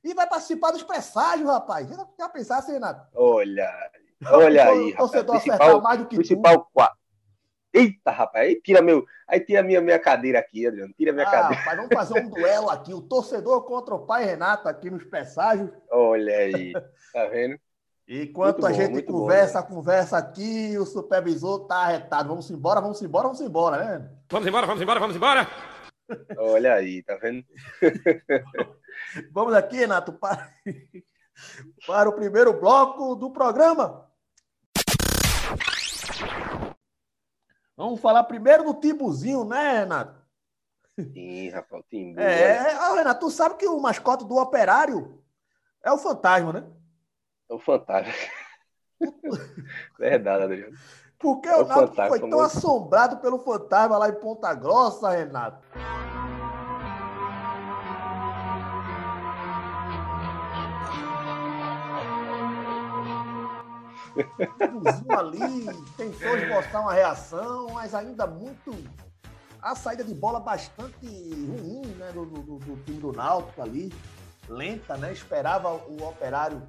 E 0.03 0.15
vai 0.15 0.27
participar 0.29 0.71
dos 0.73 0.83
presságios, 0.83 1.49
rapaz. 1.49 1.89
Já, 1.89 2.07
já 2.19 2.29
pensasse, 2.29 2.73
Renato? 2.73 3.07
Olha, 3.15 3.71
olha 4.33 4.65
aí, 4.69 4.95
O 4.99 5.07
rapaz. 5.07 5.25
Principal, 5.25 5.81
mais 5.83 5.99
do 5.99 6.07
que 6.07 6.17
tu. 6.17 6.19
principal. 6.19 6.71
Eita, 7.73 8.11
rapaz, 8.11 8.49
aí 8.49 8.61
tira 8.61 8.83
meu, 8.83 9.05
aí 9.29 9.39
tira 9.39 9.63
minha 9.63 9.81
minha 9.81 9.99
cadeira 9.99 10.41
aqui, 10.41 10.67
Adriano. 10.67 10.93
Tira 10.95 11.13
minha 11.13 11.25
Ah, 11.27 11.31
cadeira. 11.31 11.55
rapaz, 11.63 11.77
vamos 11.77 11.93
fazer 11.95 12.15
um 12.21 12.29
duelo 12.29 12.69
aqui. 12.69 12.93
O 12.93 13.01
torcedor 13.03 13.63
contra 13.65 13.95
o 13.95 14.07
pai 14.07 14.25
Renato 14.25 14.69
aqui 14.69 14.91
nos 14.91 15.05
presságios. 15.05 15.71
Olha 15.91 16.37
aí, 16.37 16.73
tá 17.13 17.27
vendo? 17.27 17.57
E 18.09 18.25
enquanto 18.25 18.55
Muito 18.57 18.67
a 18.67 18.71
bom, 18.71 18.75
gente 18.75 18.91
muito 18.91 19.13
bom, 19.13 19.21
conversa, 19.21 19.63
conversa 19.63 20.19
aqui, 20.19 20.77
o 20.79 20.85
supervisor 20.85 21.67
tá 21.69 21.77
arretado. 21.77 22.29
Vamos 22.31 22.51
embora, 22.51 22.81
vamos 22.81 23.01
embora, 23.03 23.25
vamos 23.29 23.41
embora, 23.41 23.77
né? 23.99 24.11
Vamos 24.29 24.49
embora, 24.49 24.67
vamos 24.67 24.83
embora, 24.83 24.99
vamos 24.99 25.15
embora. 25.15 25.47
Olha 26.39 26.75
aí, 26.75 27.05
tá 27.05 27.15
vendo? 27.23 27.45
Vamos 29.33 29.55
aqui, 29.55 29.77
Renato, 29.77 30.13
para, 30.13 30.53
para 31.87 32.09
o 32.09 32.13
primeiro 32.13 32.59
bloco 32.59 33.15
do 33.15 33.31
programa. 33.31 34.09
Vamos 37.77 38.01
falar 38.01 38.25
primeiro 38.25 38.65
do 38.65 38.75
Timbuzinho, 38.75 39.45
né, 39.45 39.81
Renato? 39.81 40.21
Sim, 40.99 41.49
rapaz, 41.49 41.83
Timbu. 41.89 42.21
É, 42.21 42.73
ah, 42.75 42.95
Renato, 42.95 43.21
tu 43.21 43.31
sabe 43.31 43.55
que 43.57 43.67
o 43.67 43.81
mascote 43.81 44.25
do 44.27 44.37
operário 44.37 45.23
é 45.83 45.91
o 45.91 45.97
fantasma, 45.99 46.53
né? 46.53 46.67
É 47.49 47.55
um 47.55 47.59
fantasma. 47.59 48.13
Verdade, 49.99 50.45
Adriano. 50.45 50.77
Porque 51.19 51.49
É 51.49 51.57
o 51.57 51.65
o 51.65 51.67
Náutico 51.67 52.07
foi 52.07 52.21
tão 52.21 52.31
famoso. 52.31 52.59
assombrado 52.59 53.17
pelo 53.19 53.39
fantasma 53.39 53.97
lá 53.97 54.09
em 54.09 54.21
Ponta 54.21 54.53
Grossa, 54.55 55.11
Renato. 55.11 55.67
Timbuzinho 64.59 65.19
ali 65.19 65.67
tentou 65.97 66.37
esboçar 66.37 66.83
uma 66.83 66.93
reação, 66.93 67.69
mas 67.73 67.95
ainda 67.95 68.27
muito. 68.27 68.77
A 69.63 69.75
saída 69.75 70.03
de 70.03 70.15
bola 70.15 70.41
bastante 70.41 71.07
ruim 71.07 71.83
né, 71.99 72.11
do, 72.13 72.25
do- 72.25 72.59
do 72.59 72.77
time 72.85 72.99
do 72.99 73.13
Náutico 73.13 73.61
ali. 73.63 73.93
Lenta, 74.49 74.97
né? 74.97 75.13
Esperava 75.13 75.69
o 75.71 76.03
operário 76.03 76.63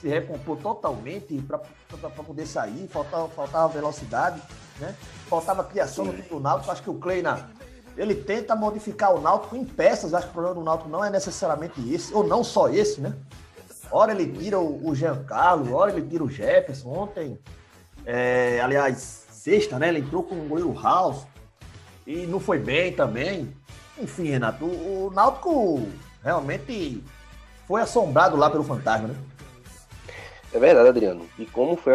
se 0.00 0.08
recompor 0.08 0.56
totalmente 0.56 1.40
para 1.42 1.58
poder 2.24 2.46
sair, 2.46 2.88
faltava, 2.88 3.28
faltava 3.28 3.68
velocidade, 3.68 4.42
né? 4.78 4.96
Faltava 5.28 5.62
criação 5.62 6.06
no 6.06 6.12
time 6.14 6.26
do 6.28 6.40
Náutico. 6.40 6.70
Acho 6.72 6.82
que 6.82 6.88
o 6.90 6.94
Kleina 6.94 7.50
ele 7.96 8.14
tenta 8.14 8.56
modificar 8.56 9.14
o 9.14 9.20
Náutico 9.20 9.54
em 9.54 9.64
peças. 9.64 10.14
Acho 10.14 10.24
que 10.26 10.30
o 10.30 10.32
problema 10.32 10.54
do 10.58 10.64
Náutico 10.64 10.88
não 10.88 11.04
é 11.04 11.10
necessariamente 11.10 11.92
esse, 11.92 12.12
ou 12.14 12.26
não 12.26 12.42
só 12.42 12.68
esse, 12.70 13.00
né? 13.00 13.14
Ora 13.90 14.12
ele 14.12 14.26
tira 14.26 14.58
o, 14.58 14.94
Giancarlo, 14.94 15.74
ora 15.74 15.90
ele 15.92 16.06
tira 16.06 16.22
o 16.22 16.30
Jefferson. 16.30 16.88
Ontem, 16.88 17.38
é, 18.06 18.60
aliás, 18.60 19.26
sexta, 19.30 19.78
né? 19.78 19.88
Ele 19.88 19.98
entrou 19.98 20.22
com 20.22 20.34
o 20.34 20.48
goleiro 20.48 20.72
House 20.80 21.26
e 22.06 22.26
não 22.26 22.38
foi 22.38 22.58
bem 22.58 22.92
também. 22.92 23.52
Enfim, 23.98 24.24
Renato, 24.24 24.64
o, 24.64 25.10
Náutico 25.14 25.86
realmente 26.22 27.02
foi 27.66 27.82
assombrado 27.82 28.36
lá 28.36 28.48
pelo 28.48 28.64
fantasma, 28.64 29.08
né? 29.08 29.14
É 30.52 30.58
verdade, 30.58 30.88
Adriano. 30.88 31.26
E 31.38 31.46
como 31.46 31.76
foi, 31.76 31.94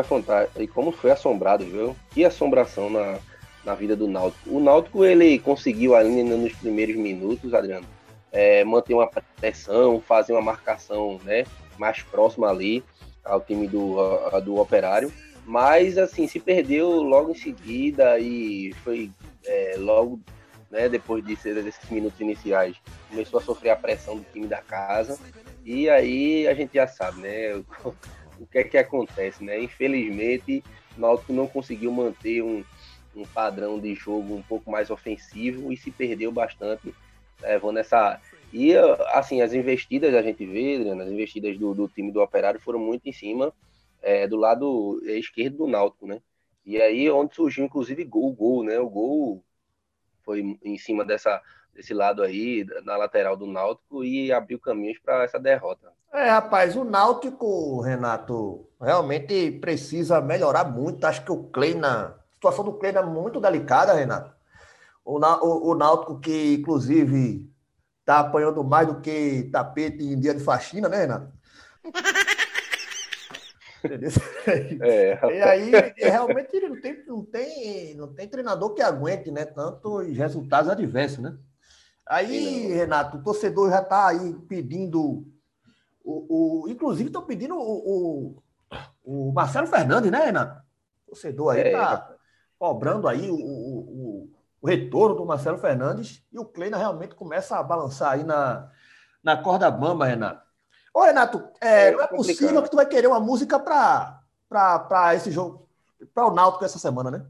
e 0.58 0.68
como 0.68 0.92
foi 0.92 1.12
assombrado, 1.12 1.66
viu? 1.66 1.96
Que 2.12 2.24
assombração 2.24 2.90
na, 2.90 3.18
na 3.66 3.76
vida 3.76 3.96
do 3.96 4.08
Náutico. 4.08 4.50
O 4.50 4.60
Náutico, 4.60 5.04
ele 5.04 5.40
conseguiu 5.40 5.96
ali 5.96 6.24
nos 6.24 6.54
primeiros 6.54 6.96
minutos, 6.96 7.54
Adriano, 7.54 7.86
é, 8.32 8.64
manter 8.64 8.94
uma 8.94 9.10
pressão, 9.38 10.02
fazer 10.02 10.34
uma 10.34 10.42
marcação 10.42 11.20
né, 11.24 11.46
mais 11.78 12.02
próxima 12.02 12.50
ali 12.50 12.84
ao 13.24 13.42
time 13.42 13.68
do, 13.68 13.96
do 14.42 14.58
Operário. 14.58 15.12
Mas, 15.46 15.98
assim, 15.98 16.28
se 16.28 16.40
perdeu 16.40 16.90
logo 16.90 17.32
em 17.32 17.36
seguida 17.36 18.20
e 18.20 18.74
foi 18.84 19.12
é, 19.46 19.76
logo 19.78 20.20
né, 20.76 20.90
depois 20.90 21.24
disso, 21.24 21.44
desses 21.44 21.90
minutos 21.90 22.20
iniciais, 22.20 22.76
começou 23.10 23.40
a 23.40 23.44
sofrer 23.44 23.70
a 23.70 23.76
pressão 23.76 24.18
do 24.18 24.26
time 24.34 24.48
da 24.48 24.62
casa. 24.62 25.18
E 25.64 25.90
aí 25.90 26.48
a 26.48 26.54
gente 26.54 26.74
já 26.74 26.88
sabe, 26.88 27.22
né? 27.22 27.56
o 28.40 28.46
que 28.46 28.58
é 28.58 28.64
que 28.64 28.78
acontece, 28.78 29.44
né? 29.44 29.62
Infelizmente, 29.62 30.64
o 30.98 31.02
Náutico 31.02 31.32
não 31.32 31.48
conseguiu 31.48 31.92
manter 31.92 32.42
um, 32.42 32.64
um 33.16 33.24
padrão 33.24 33.80
de 33.80 33.96
jogo 33.96 34.36
um 34.36 34.42
pouco 34.42 34.70
mais 34.70 34.90
ofensivo 34.90 35.72
e 35.72 35.78
se 35.78 35.92
perdeu 35.92 36.32
bastante, 36.32 36.94
levando 37.42 37.78
essa. 37.78 38.20
E 38.54 38.76
assim, 39.14 39.42
as 39.42 39.54
investidas 39.54 40.14
a 40.14 40.22
gente 40.22 40.46
vê, 40.46 40.78
as 40.78 41.10
investidas 41.10 41.58
do, 41.58 41.74
do 41.74 41.88
time 41.88 42.12
do 42.12 42.22
Operário 42.22 42.60
foram 42.60 42.80
muito 42.80 43.08
em 43.08 43.12
cima 43.12 43.54
é, 44.02 44.28
do 44.28 44.38
lado 44.38 45.02
esquerdo 45.04 45.58
do 45.58 45.68
Náutico, 45.68 46.08
né? 46.08 46.22
E 46.66 46.82
aí 46.82 47.10
onde 47.12 47.36
surgiu, 47.36 47.66
inclusive, 47.66 48.04
gol, 48.04 48.32
gol, 48.34 48.64
né? 48.64 48.80
O 48.80 48.90
gol 48.90 49.44
foi 50.24 50.58
em 50.64 50.78
cima 50.78 51.04
dessa, 51.04 51.42
desse 51.74 51.94
lado 51.94 52.24
aí, 52.24 52.66
na 52.84 52.98
lateral 52.98 53.36
do 53.36 53.46
Náutico, 53.46 54.04
e 54.04 54.32
abriu 54.32 54.60
caminhos 54.60 54.98
para 55.00 55.24
essa 55.24 55.40
derrota. 55.40 55.92
É, 56.14 56.30
rapaz, 56.30 56.76
o 56.76 56.84
Náutico, 56.84 57.82
Renato, 57.82 58.68
realmente 58.82 59.52
precisa 59.52 60.22
melhorar 60.22 60.64
muito. 60.64 61.06
Acho 61.06 61.24
que 61.24 61.32
o 61.32 61.44
Kleina, 61.44 62.16
a 62.32 62.34
situação 62.36 62.64
do 62.64 62.74
Kleina 62.74 63.02
é 63.02 63.06
muito 63.06 63.40
delicada, 63.40 63.94
Renato. 63.94 64.34
O, 65.04 65.20
o, 65.20 65.72
o 65.72 65.76
Náutico 65.76 66.20
que, 66.20 66.56
inclusive, 66.56 67.48
tá 68.06 68.20
apanhando 68.20 68.64
mais 68.64 68.88
do 68.88 69.02
que 69.02 69.50
tapete 69.52 70.04
em 70.04 70.20
dia 70.20 70.34
de 70.34 70.44
faxina, 70.44 70.88
né, 70.90 70.98
Renato? 71.00 71.34
Entendeu? 73.84 74.10
É, 74.82 75.20
E 75.30 75.42
aí, 75.42 75.72
realmente, 75.98 76.56
ele 76.56 76.70
não 76.70 76.82
tem, 76.82 77.06
não, 77.06 77.26
tem, 77.26 77.96
não 77.96 78.14
tem 78.14 78.28
treinador 78.28 78.74
que 78.74 78.82
aguente, 78.82 79.32
né? 79.32 79.46
Tantos 79.46 80.08
resultados 80.16 80.70
adversos, 80.70 81.20
né? 81.20 81.38
Aí, 82.08 82.68
Renato, 82.74 83.18
o 83.18 83.24
torcedor 83.24 83.70
já 83.70 83.82
está 83.82 84.08
aí 84.08 84.34
pedindo. 84.48 85.26
O, 86.04 86.64
o, 86.64 86.70
inclusive, 86.70 87.10
estão 87.10 87.26
pedindo 87.26 87.56
o, 87.56 88.36
o, 88.36 88.44
o 89.04 89.32
Marcelo 89.34 89.68
Fernandes, 89.68 90.12
né, 90.12 90.26
Renato? 90.26 90.62
O 91.08 91.12
torcedor 91.12 91.56
aí 91.56 91.62
É, 91.62 91.68
está 91.72 92.16
cobrando 92.60 93.08
aí 93.08 93.30
o, 93.30 93.36
o, 94.66 94.70
o- 94.70 94.70
o 94.70 94.70
retorno 94.70 95.16
do 95.16 95.26
Marcelo 95.26 95.58
Fernandes 95.58 96.24
e 96.32 96.40
o 96.40 96.46
Kleina 96.46 96.78
realmente 96.78 97.16
começa 97.16 97.58
a 97.58 97.64
balançar 97.64 98.14
aí 98.14 98.24
na, 98.24 98.72
na 99.24 99.38
corda 99.42 99.70
bamba, 99.72 100.06
Renato. 100.06 100.44
Ô, 100.94 101.02
Renato, 101.04 101.44
é, 101.62 101.88
É 101.88 101.92
não 101.92 102.02
é 102.02 102.08
possível 102.08 102.64
que 102.64 102.70
tu 102.70 102.76
vai 102.78 102.86
querer 102.86 103.08
uma 103.08 103.20
música 103.20 103.60
para 103.60 105.16
esse 105.16 105.32
jogo, 105.32 105.68
para 106.14 106.26
o 106.28 106.34
Náutico 106.34 106.64
essa 106.66 106.80
semana, 106.80 107.12
né? 107.12 107.26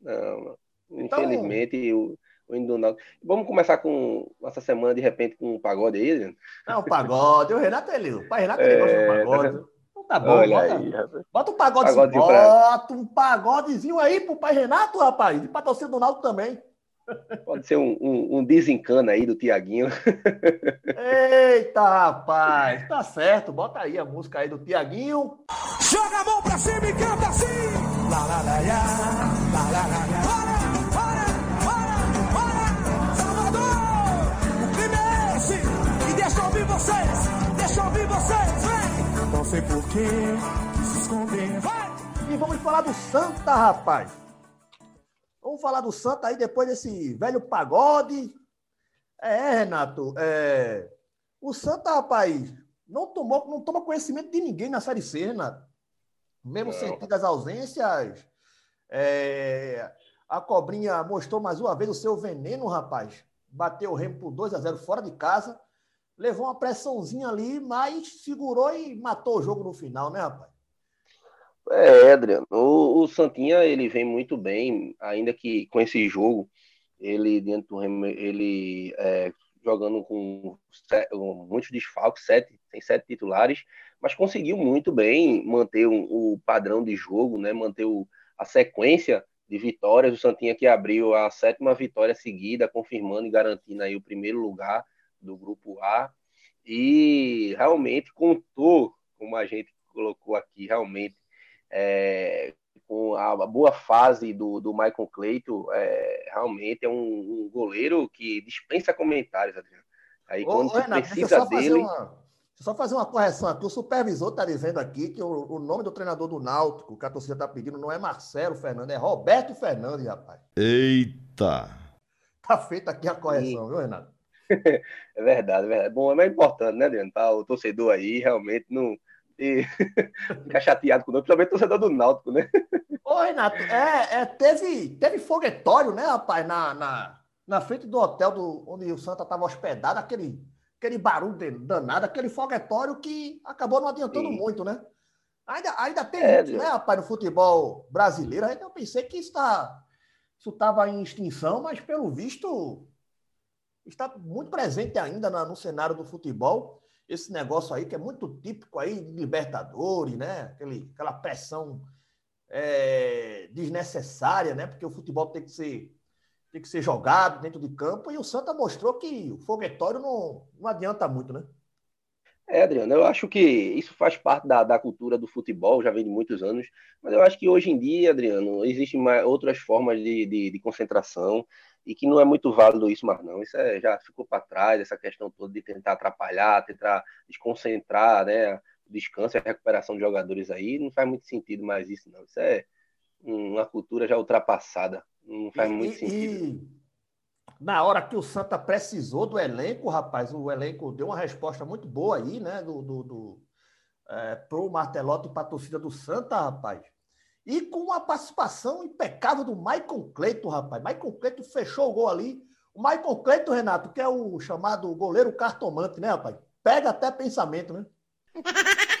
Não, 0.00 0.56
Então- 0.90 1.22
infelizmente, 1.22 1.92
o, 1.92 2.16
o 2.48 2.54
hino 2.56 2.66
do 2.68 2.78
Náutico. 2.78 3.06
Vamos 3.22 3.46
começar 3.46 3.78
com 3.78 4.30
essa 4.44 4.60
semana, 4.60 4.94
de 4.94 5.00
repente, 5.00 5.36
com 5.36 5.54
um 5.56 5.60
pagode 5.60 5.98
aí, 5.98 6.12
Adriano? 6.12 6.36
Não, 6.66 6.80
o 6.80 6.84
pagode. 6.84 7.52
O 7.52 7.58
Renato, 7.58 7.90
ele, 7.90 8.14
o 8.14 8.28
pai 8.28 8.42
Renato, 8.42 8.62
ele 8.62 8.72
É, 8.72 8.78
gosta 8.78 8.96
do 8.96 9.06
tá 9.06 9.14
pagode. 9.18 9.64
Tá 10.08 10.18
bom, 10.18 10.30
Olha 10.30 10.56
bota, 10.60 10.74
aí, 10.76 10.90
rapaz. 10.90 11.24
bota 11.32 11.50
um 11.50 11.54
pagodezinho. 11.54 11.96
Pagodezinho 12.02 12.26
pra- 12.26 12.70
Bota 12.78 12.94
um 12.94 13.06
pagodezinho 13.06 13.98
aí 13.98 14.20
pro 14.20 14.36
pai 14.36 14.54
Renato, 14.54 14.98
rapaz. 14.98 15.42
E 15.42 15.48
pra 15.48 15.62
torcida 15.62 15.90
do 15.90 16.00
Náutico 16.00 16.22
também. 16.22 16.58
Pode 17.46 17.66
ser 17.66 17.76
um, 17.76 17.96
um, 18.00 18.38
um 18.38 18.44
desencana 18.44 19.12
aí 19.12 19.24
do 19.24 19.34
Tiaguinho. 19.34 19.86
Eita, 20.86 21.80
rapaz. 21.82 22.86
Tá 22.88 23.02
certo. 23.02 23.50
Bota 23.52 23.78
aí 23.80 23.98
a 23.98 24.04
música 24.04 24.40
aí 24.40 24.48
do 24.48 24.58
Tiaguinho. 24.58 25.38
Joga 25.80 26.18
a 26.20 26.24
mão 26.24 26.42
pra 26.42 26.58
cima 26.58 26.86
e 26.86 26.92
canta 26.92 27.28
assim. 27.28 27.46
Lá, 28.10 28.18
lá, 28.26 28.42
lá, 28.42 28.58
lá, 28.60 28.80
lá, 29.52 29.62
lá, 29.72 29.86
lá, 29.86 30.04
lá. 30.04 30.18
Para, 30.92 31.24
para, 31.64 31.64
para, 31.64 31.96
para. 32.34 33.14
Salvador, 33.14 33.76
o 34.64 34.76
crime 34.76 34.96
é 34.96 35.36
esse. 35.36 36.10
E 36.10 36.14
deixa 36.14 36.40
eu 36.40 36.44
ouvir 36.44 36.64
vocês. 36.64 37.27
Sei 39.50 39.62
por 39.62 39.82
que 39.88 40.84
se 40.84 40.98
esconder. 41.00 41.60
Vai. 41.60 41.88
E 42.30 42.36
vamos 42.36 42.56
falar 42.58 42.82
do 42.82 42.92
Santa, 42.92 43.54
rapaz. 43.54 44.12
Vamos 45.42 45.60
falar 45.60 45.80
do 45.80 45.90
Santa 45.92 46.28
aí 46.28 46.36
depois 46.36 46.68
desse 46.68 47.14
velho 47.14 47.40
pagode. 47.40 48.34
É, 49.20 49.60
Renato. 49.60 50.14
é, 50.18 50.90
O 51.40 51.52
Santa, 51.54 51.94
rapaz, 51.94 52.52
não 52.86 53.06
tomou, 53.06 53.48
não 53.48 53.60
toma 53.60 53.80
conhecimento 53.84 54.30
de 54.30 54.40
ninguém 54.40 54.68
na 54.68 54.80
Série 54.80 55.02
C, 55.02 55.26
Renato. 55.26 55.66
Mesmo 56.44 56.72
Não. 56.72 56.78
sentindo 56.78 57.12
as 57.12 57.24
ausências, 57.24 58.24
é, 58.90 59.90
a 60.28 60.40
Cobrinha 60.40 61.02
mostrou 61.02 61.40
mais 61.40 61.60
uma 61.60 61.74
vez 61.74 61.90
o 61.90 61.94
seu 61.94 62.16
veneno, 62.16 62.66
rapaz. 62.66 63.24
Bateu 63.48 63.92
o 63.92 63.94
Remo 63.94 64.18
por 64.18 64.30
2 64.30 64.54
a 64.54 64.60
0 64.60 64.78
fora 64.78 65.02
de 65.02 65.10
casa. 65.12 65.58
Levou 66.18 66.46
uma 66.46 66.58
pressãozinha 66.58 67.28
ali, 67.28 67.60
mas 67.60 68.22
segurou 68.22 68.74
e 68.74 68.96
matou 68.96 69.38
o 69.38 69.42
jogo 69.42 69.62
no 69.62 69.72
final, 69.72 70.10
né, 70.10 70.20
rapaz? 70.20 70.50
É, 71.70 72.12
Adriano, 72.12 72.46
o, 72.50 73.02
o 73.02 73.08
Santinha 73.08 73.64
ele 73.64 73.88
vem 73.88 74.04
muito 74.04 74.36
bem, 74.36 74.96
ainda 75.00 75.32
que 75.32 75.66
com 75.66 75.80
esse 75.80 76.08
jogo, 76.08 76.50
ele 76.98 77.40
dentro 77.40 77.76
do 77.76 78.06
ele 78.06 78.94
é, 78.98 79.32
jogando 79.62 80.02
com, 80.02 80.58
com 81.10 81.46
muitos 81.48 81.70
desfalques, 81.70 82.24
sete, 82.24 82.58
tem 82.70 82.80
sete 82.80 83.06
titulares, 83.06 83.64
mas 84.00 84.14
conseguiu 84.14 84.56
muito 84.56 84.90
bem 84.90 85.44
manter 85.46 85.86
um- 85.86 86.06
o 86.08 86.40
padrão 86.44 86.82
de 86.82 86.96
jogo, 86.96 87.36
né? 87.36 87.52
Manter 87.52 87.84
o- 87.84 88.08
a 88.38 88.44
sequência 88.44 89.22
de 89.48 89.58
vitórias. 89.58 90.14
O 90.14 90.16
Santinha 90.16 90.54
que 90.54 90.66
abriu 90.66 91.14
a 91.14 91.30
sétima 91.30 91.74
vitória 91.74 92.14
seguida, 92.14 92.68
confirmando 92.68 93.26
e 93.26 93.30
garantindo 93.30 93.82
aí 93.82 93.94
o 93.94 94.00
primeiro 94.00 94.40
lugar 94.40 94.84
do 95.20 95.36
grupo 95.36 95.78
A. 95.82 96.10
E 96.64 97.54
realmente 97.56 98.12
contou, 98.12 98.94
como 99.18 99.36
a 99.36 99.46
gente 99.46 99.72
colocou 99.92 100.36
aqui, 100.36 100.66
realmente 100.66 101.16
é, 101.70 102.54
com 102.86 103.14
a 103.14 103.46
boa 103.46 103.72
fase 103.72 104.32
do, 104.32 104.60
do 104.60 104.72
Michael 104.72 105.08
Clayton, 105.12 105.66
é, 105.72 106.30
realmente 106.32 106.84
é 106.84 106.88
um, 106.88 107.44
um 107.46 107.50
goleiro 107.52 108.08
que 108.08 108.40
dispensa 108.40 108.94
comentários, 108.94 109.56
Adriano. 109.56 109.84
Aí 110.26 110.42
Ô, 110.42 110.46
quando 110.46 110.70
ô, 110.70 110.78
Renato, 110.78 111.08
deixa 111.08 111.20
eu 111.20 111.28
precisa 111.28 111.36
só 111.38 111.46
fazer 111.46 111.68
dele, 111.68 111.74
uma, 111.80 112.18
só 112.60 112.74
fazer 112.74 112.94
uma 112.94 113.06
correção 113.06 113.48
aqui. 113.48 113.66
O 113.66 113.70
supervisor 113.70 114.30
está 114.30 114.44
dizendo 114.44 114.78
aqui 114.78 115.10
que 115.10 115.22
o, 115.22 115.52
o 115.52 115.58
nome 115.58 115.84
do 115.84 115.90
treinador 115.90 116.28
do 116.28 116.40
Náutico, 116.40 116.98
que 116.98 117.06
a 117.06 117.10
torcida 117.10 117.34
está 117.34 117.46
pedindo, 117.46 117.78
não 117.78 117.92
é 117.92 117.98
Marcelo 117.98 118.54
Fernandes, 118.54 118.94
é 118.94 118.98
Roberto 118.98 119.54
Fernandes, 119.54 120.06
rapaz. 120.06 120.40
Eita! 120.56 121.70
Tá 122.46 122.58
feita 122.58 122.90
aqui 122.90 123.06
a 123.06 123.14
correção, 123.14 123.68
viu, 123.68 123.78
Renato? 123.78 124.17
é 125.16 125.22
verdade, 125.22 125.66
é 125.66 125.68
verdade. 125.68 125.94
Bom, 125.94 126.12
é 126.12 126.14
mais 126.14 126.30
importante, 126.32 126.76
né, 126.76 126.86
Adriano? 126.86 127.12
Para 127.12 127.32
o 127.32 127.44
torcedor 127.44 127.92
aí 127.92 128.18
realmente 128.18 128.66
não 128.70 128.96
ter- 129.36 129.66
ficar 130.42 130.60
chateado 130.60 131.04
com 131.04 131.10
o 131.12 131.14
principalmente 131.14 131.48
o 131.48 131.50
torcedor 131.50 131.78
do 131.78 131.90
Náutico, 131.90 132.32
né? 132.32 132.48
Ô, 133.04 133.20
Renato, 133.22 133.64
é, 133.64 134.20
é, 134.20 134.26
teve, 134.26 134.96
teve 134.98 135.18
foguetório, 135.18 135.92
né, 135.94 136.04
rapaz, 136.04 136.46
na, 136.46 136.74
na, 136.74 137.20
na 137.46 137.60
frente 137.60 137.86
do 137.86 137.98
hotel 137.98 138.32
do, 138.32 138.64
onde 138.68 138.90
o 138.92 138.98
Santa 138.98 139.22
estava 139.22 139.44
hospedado, 139.44 139.98
aquele, 139.98 140.38
aquele 140.78 140.98
barulho 140.98 141.58
danado, 141.60 142.04
aquele 142.04 142.28
foguetório 142.28 143.00
que 143.00 143.40
acabou 143.44 143.80
não 143.80 143.88
adiantando 143.88 144.30
Sim. 144.30 144.32
muito, 144.32 144.62
né? 144.64 144.84
Ainda, 145.46 145.74
ainda 145.78 146.04
tem 146.04 146.22
É, 146.22 146.26
muito, 146.26 146.56
né, 146.56 146.66
rapaz, 146.66 147.00
no 147.00 147.06
futebol 147.06 147.88
brasileiro. 147.90 148.46
Ainda 148.46 148.62
eu 148.62 148.70
pensei 148.70 149.04
que 149.04 149.18
isso 149.18 149.32
tá, 149.32 149.82
isso 150.38 150.50
estava 150.50 150.88
em 150.88 151.02
extinção, 151.02 151.62
mas 151.62 151.80
pelo 151.80 152.10
visto 152.12 152.88
está 153.88 154.16
muito 154.18 154.50
presente 154.50 154.98
ainda 154.98 155.30
no 155.44 155.56
cenário 155.56 155.96
do 155.96 156.04
futebol. 156.04 156.80
Esse 157.08 157.32
negócio 157.32 157.74
aí 157.74 157.86
que 157.86 157.94
é 157.94 157.98
muito 157.98 158.28
típico 158.40 158.78
aí 158.78 159.00
de 159.00 159.12
Libertadores, 159.12 160.16
né? 160.16 160.42
Aquele, 160.42 160.90
aquela 160.94 161.12
pressão 161.12 161.80
é, 162.48 163.48
desnecessária, 163.52 164.54
né? 164.54 164.66
Porque 164.66 164.84
o 164.84 164.90
futebol 164.90 165.26
tem 165.26 165.42
que 165.42 165.50
ser 165.50 165.94
tem 166.50 166.62
que 166.62 166.68
ser 166.68 166.80
jogado 166.80 167.42
dentro 167.42 167.60
de 167.60 167.68
campo 167.68 168.10
e 168.10 168.16
o 168.16 168.24
Santa 168.24 168.54
mostrou 168.54 168.94
que 168.94 169.30
o 169.30 169.38
foguetório 169.38 170.00
não, 170.00 170.46
não 170.58 170.68
adianta 170.68 171.06
muito, 171.06 171.32
né? 171.32 171.44
É, 172.48 172.62
Adriano, 172.62 172.94
eu 172.94 173.04
acho 173.04 173.28
que 173.28 173.38
isso 173.38 173.92
faz 173.94 174.16
parte 174.16 174.48
da, 174.48 174.64
da 174.64 174.78
cultura 174.78 175.18
do 175.18 175.26
futebol, 175.26 175.82
já 175.82 175.90
vem 175.90 176.04
de 176.04 176.08
muitos 176.08 176.42
anos, 176.42 176.66
mas 177.02 177.12
eu 177.12 177.22
acho 177.22 177.38
que 177.38 177.46
hoje 177.46 177.70
em 177.70 177.78
dia, 177.78 178.10
Adriano, 178.10 178.64
existem 178.64 178.98
mais, 178.98 179.22
outras 179.26 179.58
formas 179.58 179.98
de, 180.02 180.24
de, 180.24 180.50
de 180.50 180.58
concentração 180.58 181.46
e 181.88 181.94
que 181.94 182.06
não 182.06 182.20
é 182.20 182.24
muito 182.24 182.52
válido 182.52 182.90
isso 182.90 183.06
mais 183.06 183.24
não. 183.24 183.42
Isso 183.42 183.56
é, 183.56 183.80
já 183.80 183.98
ficou 183.98 184.26
para 184.26 184.42
trás, 184.42 184.78
essa 184.78 184.94
questão 184.98 185.30
toda 185.30 185.54
de 185.54 185.62
tentar 185.62 185.92
atrapalhar, 185.92 186.62
tentar 186.66 187.02
desconcentrar, 187.26 188.26
né, 188.26 188.56
o 188.56 188.90
descanso 188.90 189.38
e 189.38 189.40
a 189.40 189.42
recuperação 189.42 189.94
de 189.94 190.02
jogadores 190.02 190.50
aí, 190.50 190.78
não 190.78 190.90
faz 190.90 191.08
muito 191.08 191.26
sentido 191.26 191.64
mais 191.64 191.88
isso 191.88 192.10
não. 192.10 192.22
Isso 192.24 192.38
é 192.38 192.66
uma 193.22 193.64
cultura 193.64 194.06
já 194.06 194.18
ultrapassada, 194.18 195.02
não 195.24 195.50
faz 195.50 195.70
E- 195.70 195.72
muito 195.72 195.94
e- 195.94 195.98
sentido. 195.98 196.44
e 196.44 196.78
na 197.58 197.82
hora 197.82 198.06
que 198.06 198.14
o 198.16 198.22
Santa 198.22 198.58
precisou 198.58 199.24
do 199.24 199.38
elenco, 199.38 199.88
rapaz, 199.88 200.32
o 200.32 200.50
elenco 200.50 200.92
deu 200.92 201.06
uma 201.06 201.16
resposta 201.16 201.64
muito 201.64 201.88
boa 201.88 202.18
aí, 202.18 202.38
né? 202.38 202.62
Do, 202.62 202.82
do, 202.82 203.02
do, 203.02 203.42
é, 204.10 204.36
pro 204.36 204.68
Martelotti 204.68 205.28
e 205.28 205.32
para 205.32 205.42
a 205.42 205.50
torcida 205.50 205.78
do 205.78 205.90
Santa, 205.90 206.38
rapaz. 206.38 206.86
E 207.48 207.62
com 207.62 207.78
uma 207.78 207.98
participação 207.98 208.84
impecável 208.84 209.42
do 209.42 209.56
Maicon 209.56 210.12
Cleiton, 210.12 210.50
rapaz. 210.50 210.82
Maicon 210.82 211.10
Cleiton 211.12 211.42
fechou 211.42 211.88
o 211.88 211.94
gol 211.94 212.10
ali. 212.10 212.42
O 212.74 212.82
Maicon 212.82 213.16
Cleiton, 213.22 213.54
Renato, 213.54 213.90
que 213.90 214.02
é 214.02 214.06
o 214.06 214.38
chamado 214.38 214.94
goleiro 214.94 215.32
cartomante, 215.32 215.98
né, 215.98 216.08
rapaz? 216.08 216.36
Pega 216.62 216.90
até 216.90 217.10
pensamento, 217.10 217.72
né? 217.72 217.86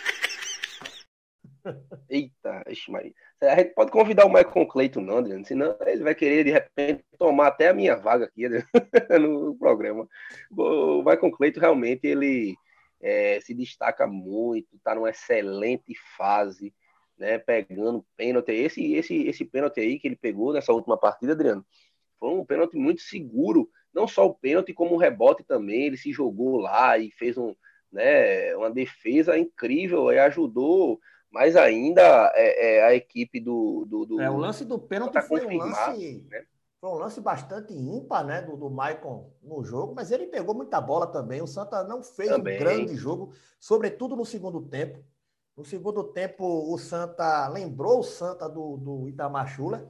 Eita, 2.08 2.64
ixi, 2.68 2.90
Maria. 2.90 3.12
A 3.42 3.56
gente 3.56 3.74
pode 3.74 3.90
convidar 3.90 4.24
o 4.24 4.32
Michael 4.32 4.66
Clayton, 4.66 5.02
não, 5.02 5.18
Adriano, 5.18 5.44
senão 5.44 5.76
ele 5.84 6.02
vai 6.02 6.14
querer, 6.14 6.44
de 6.44 6.50
repente, 6.50 7.04
tomar 7.18 7.48
até 7.48 7.68
a 7.68 7.74
minha 7.74 7.96
vaga 7.96 8.24
aqui 8.24 8.46
Adriano, 8.46 8.66
no 9.20 9.58
programa. 9.58 10.08
O 10.50 11.02
Michael 11.02 11.32
Clayton, 11.32 11.60
realmente, 11.60 12.06
ele 12.06 12.56
é, 12.98 13.40
se 13.42 13.52
destaca 13.52 14.06
muito, 14.06 14.74
está 14.74 14.94
numa 14.94 15.10
excelente 15.10 15.94
fase, 16.16 16.72
né, 17.18 17.38
pegando 17.38 18.04
pênalti. 18.16 18.52
Esse, 18.52 18.94
esse, 18.94 19.14
esse 19.26 19.44
pênalti 19.44 19.80
aí 19.80 19.98
que 19.98 20.06
ele 20.08 20.16
pegou 20.16 20.52
nessa 20.52 20.72
última 20.72 20.96
partida, 20.96 21.32
Adriano, 21.32 21.64
foi 22.18 22.30
um 22.30 22.44
pênalti 22.44 22.76
muito 22.76 23.00
seguro, 23.02 23.68
não 23.92 24.06
só 24.06 24.26
o 24.26 24.34
pênalti, 24.34 24.72
como 24.72 24.94
o 24.94 24.98
rebote 24.98 25.44
também, 25.44 25.86
ele 25.86 25.96
se 25.96 26.12
jogou 26.12 26.58
lá 26.58 26.98
e 26.98 27.10
fez 27.10 27.36
um, 27.36 27.54
né, 27.92 28.54
uma 28.56 28.70
defesa 28.70 29.38
incrível 29.38 30.12
e 30.12 30.18
ajudou 30.18 31.00
mais 31.30 31.56
ainda 31.56 32.32
é, 32.34 32.76
é, 32.78 32.84
a 32.84 32.94
equipe 32.94 33.38
do, 33.40 33.84
do, 33.86 34.06
do- 34.06 34.20
É, 34.20 34.30
o 34.30 34.36
lance 34.36 34.64
do 34.64 34.78
pênalti 34.78 35.20
foi 35.22 35.44
um 35.44 35.56
lance, 35.56 36.26
né? 36.30 36.44
foi 36.80 36.90
um 36.90 36.94
lance 36.94 37.20
bastante 37.20 37.74
ímpar, 37.74 38.24
né, 38.24 38.40
do, 38.42 38.56
do 38.56 38.70
Maicon 38.70 39.30
no 39.42 39.62
jogo, 39.62 39.94
mas 39.94 40.10
ele 40.10 40.26
pegou 40.26 40.54
muita 40.54 40.80
bola 40.80 41.06
também. 41.06 41.42
O 41.42 41.46
Santa 41.46 41.82
não 41.84 42.02
fez 42.02 42.30
Também. 42.30 42.54
um 42.54 42.58
grande 42.58 42.94
jogo, 42.96 43.32
sobretudo 43.60 44.16
no 44.16 44.24
segundo 44.24 44.62
tempo. 44.62 45.04
No 45.58 45.64
segundo 45.64 46.04
tempo, 46.04 46.72
o 46.72 46.78
Santa 46.78 47.48
lembrou 47.48 47.98
o 47.98 48.04
Santa 48.04 48.48
do, 48.48 48.76
do 48.76 49.08
Itamar 49.08 49.48
Schuller, 49.48 49.84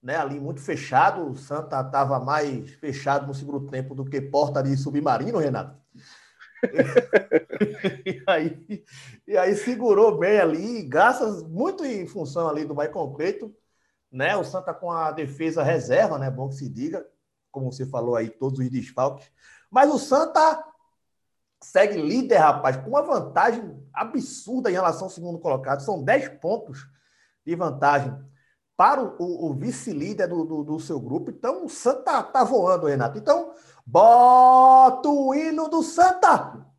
né, 0.00 0.14
ali 0.14 0.38
muito 0.38 0.60
fechado. 0.60 1.28
O 1.28 1.36
Santa 1.36 1.80
estava 1.80 2.20
mais 2.20 2.70
fechado 2.74 3.26
no 3.26 3.34
segundo 3.34 3.68
tempo 3.68 3.92
do 3.92 4.04
que 4.04 4.20
porta 4.20 4.62
de 4.62 4.76
submarino, 4.76 5.38
Renato. 5.38 5.76
e, 8.06 8.22
aí, 8.24 8.84
e 9.26 9.36
aí 9.36 9.56
segurou 9.56 10.16
bem 10.16 10.38
ali, 10.38 10.82
graças 10.84 11.42
muito 11.42 11.84
em 11.84 12.06
função 12.06 12.48
ali 12.48 12.64
do 12.64 12.76
Maicon 12.76 13.12
Cleiton, 13.12 13.52
né? 14.12 14.36
O 14.36 14.44
Santa 14.44 14.72
com 14.72 14.92
a 14.92 15.10
defesa 15.10 15.64
reserva, 15.64 16.20
né? 16.20 16.30
Bom 16.30 16.50
que 16.50 16.54
se 16.54 16.68
diga, 16.68 17.04
como 17.50 17.72
você 17.72 17.84
falou 17.84 18.14
aí, 18.14 18.30
todos 18.30 18.60
os 18.60 18.70
desfalques. 18.70 19.28
Mas 19.68 19.92
o 19.92 19.98
Santa 19.98 20.64
segue 21.60 22.00
líder, 22.00 22.36
rapaz, 22.36 22.76
com 22.76 22.90
uma 22.90 23.02
vantagem 23.02 23.69
absurda 23.92 24.70
em 24.70 24.74
relação 24.74 25.04
ao 25.04 25.10
segundo 25.10 25.38
colocado. 25.38 25.80
São 25.80 26.02
10 26.02 26.28
pontos 26.40 26.86
de 27.44 27.54
vantagem 27.54 28.14
para 28.76 29.02
o, 29.02 29.16
o- 29.18 29.50
o 29.50 29.54
vice-líder 29.54 30.26
do, 30.28 30.44
do- 30.44 30.64
do 30.64 30.80
seu 30.80 30.98
grupo. 31.00 31.30
Então, 31.30 31.64
o 31.64 31.68
Santa 31.68 32.22
tá 32.22 32.44
voando, 32.44 32.86
Renato. 32.86 33.18
Então, 33.18 33.52
bota 33.86 35.08
o 35.08 35.34
hino 35.34 35.68
do 35.68 35.82
Santa! 35.82 36.30
Santa 36.38 36.69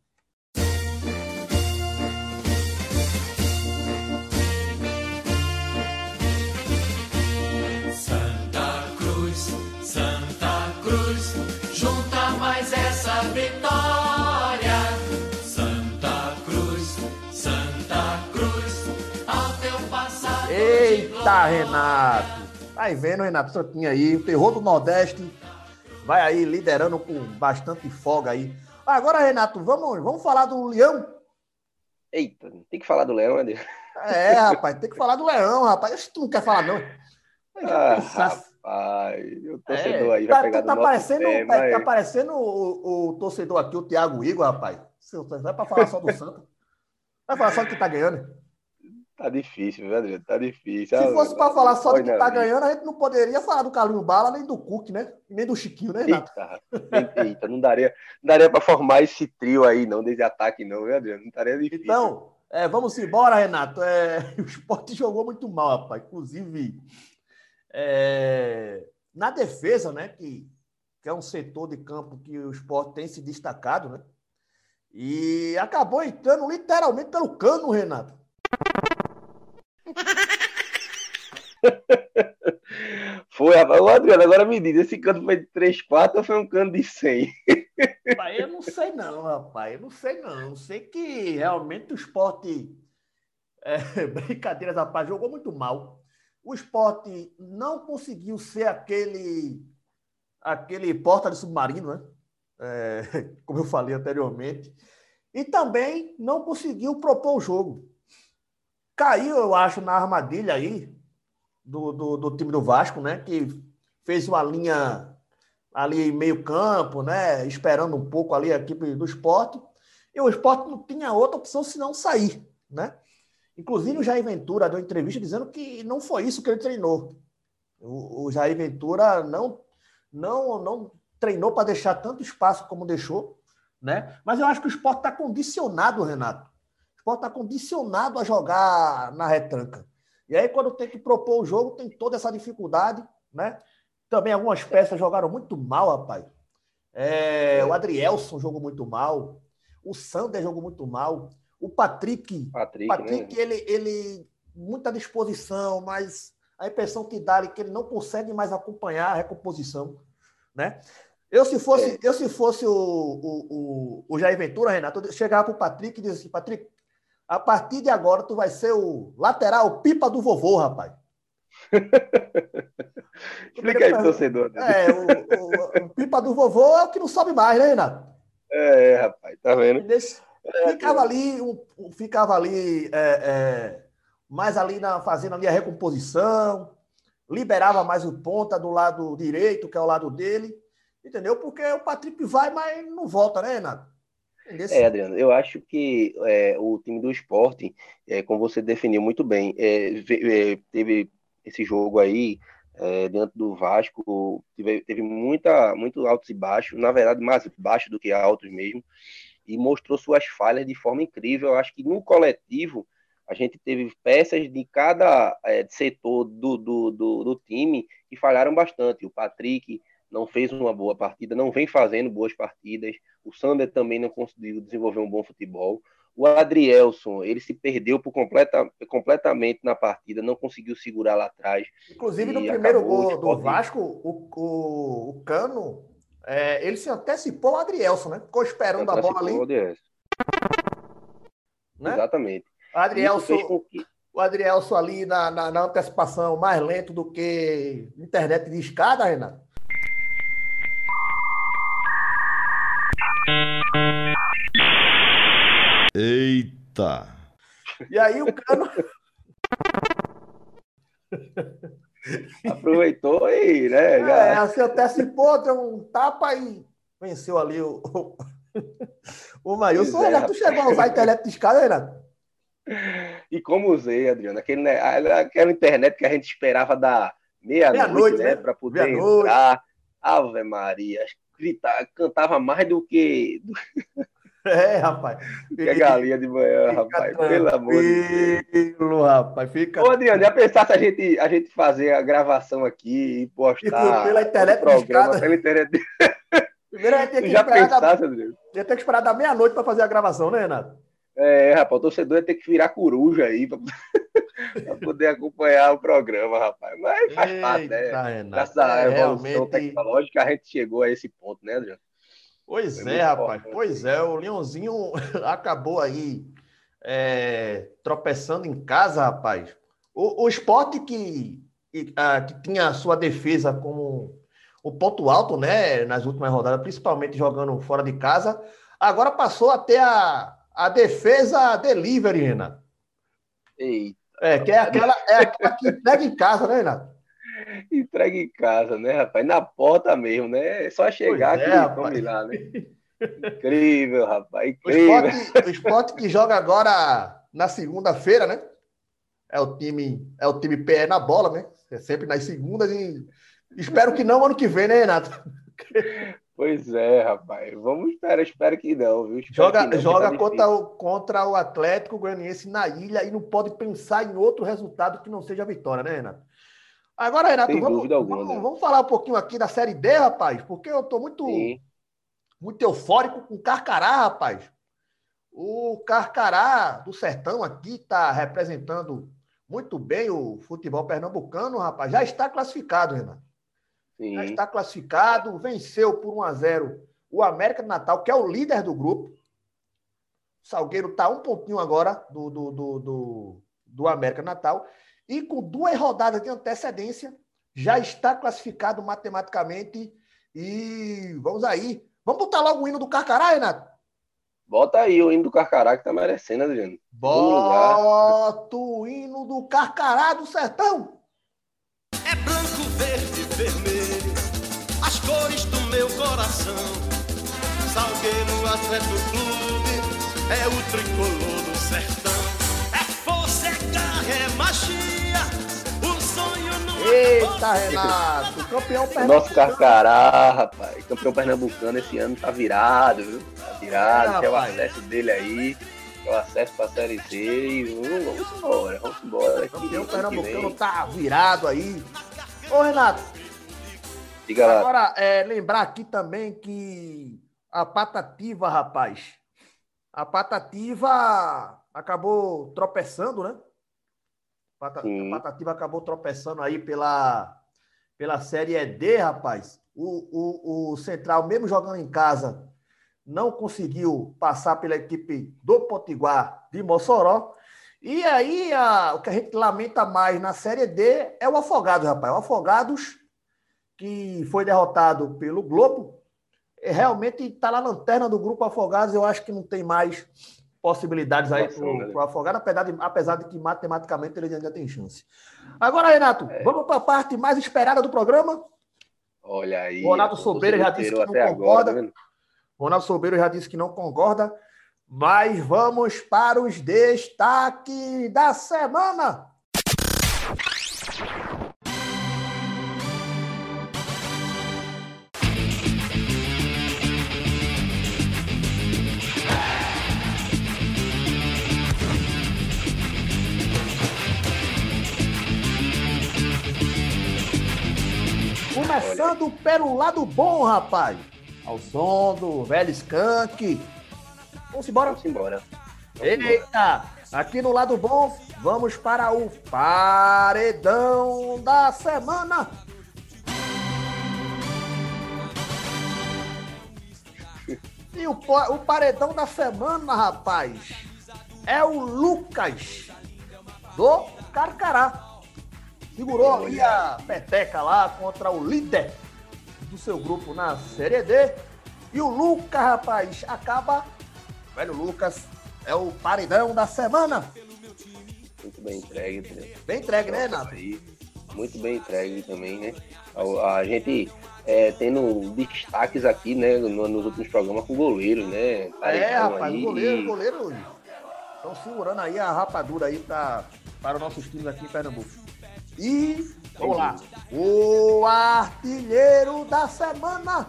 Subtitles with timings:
[21.22, 21.64] Eita, glória.
[21.64, 22.74] Renato!
[22.74, 23.52] Tá aí vendo, Renato?
[23.52, 25.32] Santinho aí, o terror do Nordeste.
[26.04, 28.52] Vai aí liderando com bastante folga aí.
[28.84, 31.06] Agora, Renato, vamos, vamos falar do Leão.
[32.12, 33.54] Eita, tem que falar do Leão, né?
[34.04, 35.92] É, rapaz, tem que falar do Leão, rapaz.
[35.94, 36.82] Acho que tu não quer falar, não.
[37.64, 41.78] Ah, rapaz, o torcedor É, aí vai tá, pegar do tá nosso parecendo, pé, tá,
[41.78, 44.78] tá parecendo o, o torcedor aqui, o Thiago Igor, rapaz.
[44.98, 46.42] Seu- Vai pra falar só do Santa.
[47.28, 48.41] Vai falar só do que tá ganhando.
[49.22, 50.24] Tá difícil, viu, Adriano?
[50.24, 50.98] Tá difícil.
[50.98, 53.40] Se Ah, fosse para falar só de olha quem tá ganhando, a gente não poderia
[53.40, 55.12] falar do Carlinho Bala, nem do Cook, né?
[55.30, 56.32] Nem do Chiquinho, né, Renato?
[56.90, 60.84] Eita, eita, não daria, não daria pra formar esse trio aí, não, desse ataque, não,
[60.84, 61.20] viu, Adriano?
[61.20, 61.84] Não estaria difícil.
[61.84, 63.80] Então, é, vamos embora, Renato.
[63.80, 66.02] É, o esporte jogou muito mal, rapaz.
[66.02, 66.74] Inclusive,
[67.72, 70.08] é, na defesa, né?
[70.08, 70.50] Que,
[71.00, 74.00] que é um setor de campo que o esporte tem se destacado, né?
[74.92, 78.20] E acabou entrando literalmente pelo cano, Renato.
[83.30, 83.80] Foi, rapaz.
[83.80, 86.82] Ô, Adriano, agora me diz, esse canto foi de 3-4 ou foi um cano de
[86.82, 87.32] 100?
[88.08, 89.74] Rapaz, eu não sei não, rapaz.
[89.74, 90.40] Eu não sei não.
[90.40, 92.76] Eu sei que realmente o esporte.
[93.64, 96.02] É, brincadeiras, rapaz, jogou muito mal.
[96.42, 99.64] O esporte não conseguiu ser aquele
[100.40, 102.02] aquele porta de submarino, né?
[102.60, 103.02] É,
[103.46, 104.74] como eu falei anteriormente.
[105.32, 107.88] E também não conseguiu propor o jogo.
[108.96, 110.92] Caiu, eu acho, na armadilha aí
[111.64, 113.18] do, do, do time do Vasco, né?
[113.20, 113.46] Que
[114.04, 115.16] fez uma linha
[115.74, 117.46] ali em meio campo, né?
[117.46, 119.60] Esperando um pouco ali a equipe do esporte.
[120.14, 122.96] E o esporte não tinha outra opção senão sair, né?
[123.56, 127.16] Inclusive o Jair Ventura deu entrevista dizendo que não foi isso que ele treinou.
[127.80, 129.60] O, o Jair Ventura não,
[130.12, 133.38] não, não treinou para deixar tanto espaço como deixou,
[133.80, 134.18] né?
[134.24, 136.50] Mas eu acho que o esporte está condicionado, Renato.
[136.94, 139.86] O esporte está condicionado a jogar na retranca.
[140.28, 143.58] E aí, quando tem que propor o jogo, tem toda essa dificuldade, né?
[144.12, 146.22] Também algumas peças jogaram muito mal, rapaz.
[146.92, 149.40] É, o Adrielson jogou muito mal.
[149.82, 151.30] O Sander jogou muito mal.
[151.58, 153.40] O Patrick, Patrick, Patrick né?
[153.40, 158.52] ele, ele muita disposição, mas a impressão que dá é que ele não consegue mais
[158.52, 159.96] acompanhar a recomposição,
[160.54, 160.82] né?
[161.30, 165.44] Eu se fosse, eu se fosse o, o, o, o Jair Ventura, Renato, eu chegava
[165.44, 166.68] para o Patrick e dizia assim, Patrick,
[167.26, 170.92] a partir de agora tu vai ser o lateral pipa do vovô, rapaz.
[173.54, 174.46] Explica aí pro torcedor.
[174.46, 174.70] Adriano.
[174.70, 175.26] É, o,
[175.80, 178.06] o- o pipa do vovô é o que não sobe mais, né, Renato?
[178.50, 179.80] É, rapaz, tá vendo?
[179.80, 179.98] Ele
[180.72, 183.86] ficava ali, um- um- ficava ali é, é,
[184.28, 186.70] mais ali na, fazendo ali a recomposição,
[187.30, 190.54] liberava mais o ponta do lado direito, que é o lado dele,
[191.04, 191.36] entendeu?
[191.36, 193.86] Porque o Patrick vai, mas não volta, né, Renato?
[194.46, 194.66] Entendeu?
[194.70, 197.74] É, Adriano, eu acho que é, o time do esporte,
[198.06, 199.98] é, como você definiu muito bem, é,
[200.52, 201.10] é, teve
[201.44, 202.38] esse jogo aí
[202.74, 207.98] é, do Vasco, teve, teve muita, muito altos e baixos, na verdade mais baixos do
[207.98, 208.82] que altos mesmo,
[209.46, 211.50] e mostrou suas falhas de forma incrível.
[211.50, 212.86] Eu acho que no coletivo
[213.28, 218.54] a gente teve peças de cada é, setor do, do, do, do time que falharam
[218.54, 219.06] bastante.
[219.06, 222.94] O Patrick não fez uma boa partida, não vem fazendo boas partidas.
[223.24, 225.82] O Sander também não conseguiu desenvolver um bom futebol.
[226.14, 231.66] O Adrielson, ele se perdeu por completa, completamente na partida, não conseguiu segurar lá atrás.
[231.90, 233.42] Inclusive, no primeiro gol do.
[233.42, 235.88] Vasco, o, o, o Cano,
[236.26, 238.20] é, ele se antecipou ao Adrielson, né?
[238.20, 239.76] Ficou esperando a bola ali,
[241.80, 241.94] né?
[241.94, 242.44] Exatamente.
[242.74, 248.50] O Adrielson, que o Adrielson ali na, na, na antecipação mais lento do que internet
[248.50, 249.40] de escada, Renato.
[255.94, 257.06] Eita!
[257.90, 258.66] E aí o Cano
[262.50, 266.64] aproveitou e, né, é, já- se antecipou, deu um tapa e
[267.00, 268.16] venceu ali o, o,
[269.44, 269.92] o Maílson.
[269.98, 272.02] Pois é, Renato, tu chegou a usar a internet de escada, Renato?
[273.30, 278.18] E como usei, Adriano, aquele, né, aquela internet que a gente esperava da meia-noite, Meia-noite,
[278.18, 278.36] né, né?
[278.36, 279.18] para poder Meia-noite.
[279.28, 279.62] entrar.
[280.00, 281.04] Ave Maria,
[281.38, 283.40] gritar, cantava mais do que,
[284.46, 285.18] É, rapaz.
[285.54, 287.16] que a galinha de manhã, Fica rapaz.
[287.16, 289.02] Pelo amor de Deus.
[289.06, 289.52] rapaz.
[289.52, 294.00] Fica Ô, Adriano, já pensasse a gente, a gente fazer a gravação aqui e postar
[294.00, 295.70] E pela internet programa pela internet?
[296.70, 298.34] Primeiro a gente já esperar da, pensasse, Adriano?
[298.54, 300.76] ia ter que esperar da meia-noite para fazer a gravação, né, Renato?
[301.16, 303.58] É, rapaz, o torcedor ia ter que virar coruja aí para
[304.82, 306.80] poder acompanhar o programa, rapaz.
[306.80, 307.80] Mas faz parte, né?
[308.08, 308.30] Renato.
[308.30, 311.78] Graças à É, evolução realmente- tecnológica, a gente chegou a esse ponto, né, Adriano?
[312.52, 313.40] Pois Foi é, muito rapaz.
[313.40, 313.54] importante.
[313.54, 314.92] Pois é, o Leãozinho
[315.24, 316.22] acabou aí
[316.84, 319.56] é, tropeçando em casa, rapaz.
[319.94, 324.20] O, o esporte que, que, que tinha a sua defesa como
[324.62, 328.38] o ponto alto, né, nas últimas rodadas, principalmente jogando fora de casa,
[328.78, 332.62] agora passou a ter a, a defesa delivery, Renato.
[333.58, 336.92] Eita, É, que é aquela, é aquela que entrega em casa, né, Renato?
[337.92, 339.26] entrega em casa, né, rapaz?
[339.26, 340.66] Na porta mesmo, né?
[340.66, 341.88] É só chegar Pois é, aqui, rapaz.
[341.88, 342.36] tome lá, né?
[343.36, 345.08] Incrível, rapaz, O incrível.
[345.08, 348.40] esporte, o esporte que joga agora na segunda-feira, né?
[349.32, 351.46] é o time, é o time pé na bola, né?
[351.70, 353.08] É sempre nas segundas e
[353.56, 355.24] espero que não ano que vem, né, Renato?
[356.36, 357.54] Pois é, rapaz.
[357.54, 359.20] Vamos esperar, espero que não, viu?
[359.20, 363.20] Espero Joga, não, joga tá contra, o, contra o Atlético Goianiense na ilha e não
[363.20, 366.22] pode pensar em outro resultado que não seja a vitória, né, Renato?
[367.02, 370.84] Agora, Renato, vamos, vamos, vamos falar um pouquinho aqui da Série D, rapaz, porque eu
[370.84, 371.60] tô muito, Sim.
[372.40, 374.48] muito eufórico com o Carcará, rapaz.
[375.32, 379.10] O Carcará do Sertão aqui está representando
[379.48, 381.90] muito bem o futebol pernambucano, rapaz.
[381.90, 383.22] Já está classificado, Renato.
[383.96, 384.14] Sim.
[384.14, 388.28] Já está classificado, venceu por 1 a 0 o América de Natal, que é o
[388.28, 389.18] líder do grupo.
[390.40, 394.64] O Salgueiro está um pontinho agora do, do, do, do, do América Natal.
[395.12, 397.14] E com duas rodadas de antecedência,
[397.54, 399.92] já está classificado matematicamente.
[400.34, 401.86] E vamos aí.
[402.02, 403.70] Vamos botar logo o hino do Carcará, Renato?
[404.46, 406.78] Bota aí o hino do Carcará que tá merecendo, Adriano.
[406.90, 410.98] Bota o hino do Carcará do Sertão.
[412.10, 414.12] É branco, verde, vermelho,
[414.82, 416.56] as cores do meu coração.
[417.70, 419.74] Salgueiro Atlético Clube
[420.32, 422.12] é o tricolor do sertão.
[422.72, 424.91] É força, é garra, é magia, o sonho não
[426.92, 428.44] Eita, Renato.
[428.48, 429.34] Campeão O nosso pernambucano.
[429.34, 433.22] Carcará, rapaz, campeão pernambucano esse ano tá virado, viu?
[433.36, 434.54] Tá virado, É, quer o rapaz.
[434.54, 435.56] acesso dele aí,
[436.04, 439.44] quer o acesso pra Série C e vamos, vamos embora, vamos embora.
[439.44, 441.82] aqui, Campeão ano que pernambucano tá virado aí.
[442.50, 443.02] Ô, Renato,
[444.26, 447.18] Diga lá, agora é, lembrar aqui também que
[447.50, 449.14] a Patativa, rapaz,
[449.92, 453.34] a Patativa acabou tropeçando, né?
[455.10, 457.36] Patativa acabou tropeçando aí pela,
[457.98, 459.60] pela Série D, rapaz.
[459.74, 462.48] O, o, o Central, mesmo jogando em casa,
[463.04, 467.34] não conseguiu passar pela equipe do Potiguar de Mossoró.
[467.80, 471.88] E aí, a- o que a gente lamenta mais na Série D é o Afogados,
[471.88, 472.12] rapaz.
[472.14, 472.98] O Afogados,
[473.76, 475.98] que foi derrotado pelo Globo,
[476.60, 478.94] é, realmente está na lanterna do grupo Afogados.
[478.94, 480.06] Eu acho que não tem mais
[480.62, 481.92] possibilidades aí para né?
[481.92, 485.04] o Afogados, apesar de, apesar de que matematicamente ele ainda tem chance.
[485.58, 486.42] Agora, Renato, É.
[486.44, 488.42] vamos para a parte mais esperada do programa.
[489.24, 489.82] olha aí.
[489.84, 491.70] Ronaldo você Sobreira já disse que não concorda.
[491.72, 491.92] agora, tá?
[492.58, 494.32] Ronaldo Sobeiro já disse que não concorda,
[494.86, 499.26] mas vamos para os destaques da semana.
[518.72, 520.96] Começando pelo lado bom, rapaz.
[521.44, 523.60] Ao som do velho Skank.
[524.50, 524.92] Vamos embora.
[524.92, 525.42] Vamos embora.
[525.96, 526.32] Vamos embora.
[526.32, 526.84] Eita!
[527.12, 532.48] Aqui no lado bom, vamos para o paredão da semana.
[537.94, 540.86] E o, o paredão da semana, rapaz,
[541.46, 542.90] é o Lucas
[543.76, 545.11] do Carcará.
[545.96, 548.92] Segurou ali a peteca lá contra o líder
[549.70, 551.32] do seu grupo na Série D.
[551.92, 553.84] E o Lucas, rapaz, acaba.
[554.56, 555.24] Velho Lucas
[555.66, 557.30] é o paredão da semana.
[558.42, 559.56] Muito bem entregue, entendeu?
[559.66, 560.54] Bem entregue, né, Renato?
[561.34, 562.74] Muito bem entregue também, né?
[563.14, 564.10] A, a gente
[564.46, 568.62] é, tendo destaques aqui, né, no- nos últimos programas com goleiro, né?
[568.62, 570.56] É, Paredão rapaz, aí, o goleiro, o e- goleiro.
[571.36, 573.44] Estão segurando aí a rapadura aí pra,
[573.80, 575.08] para os nossos times aqui em Pernambuco.
[575.82, 576.94] E vamos lá.
[577.32, 580.48] O artilheiro da semana.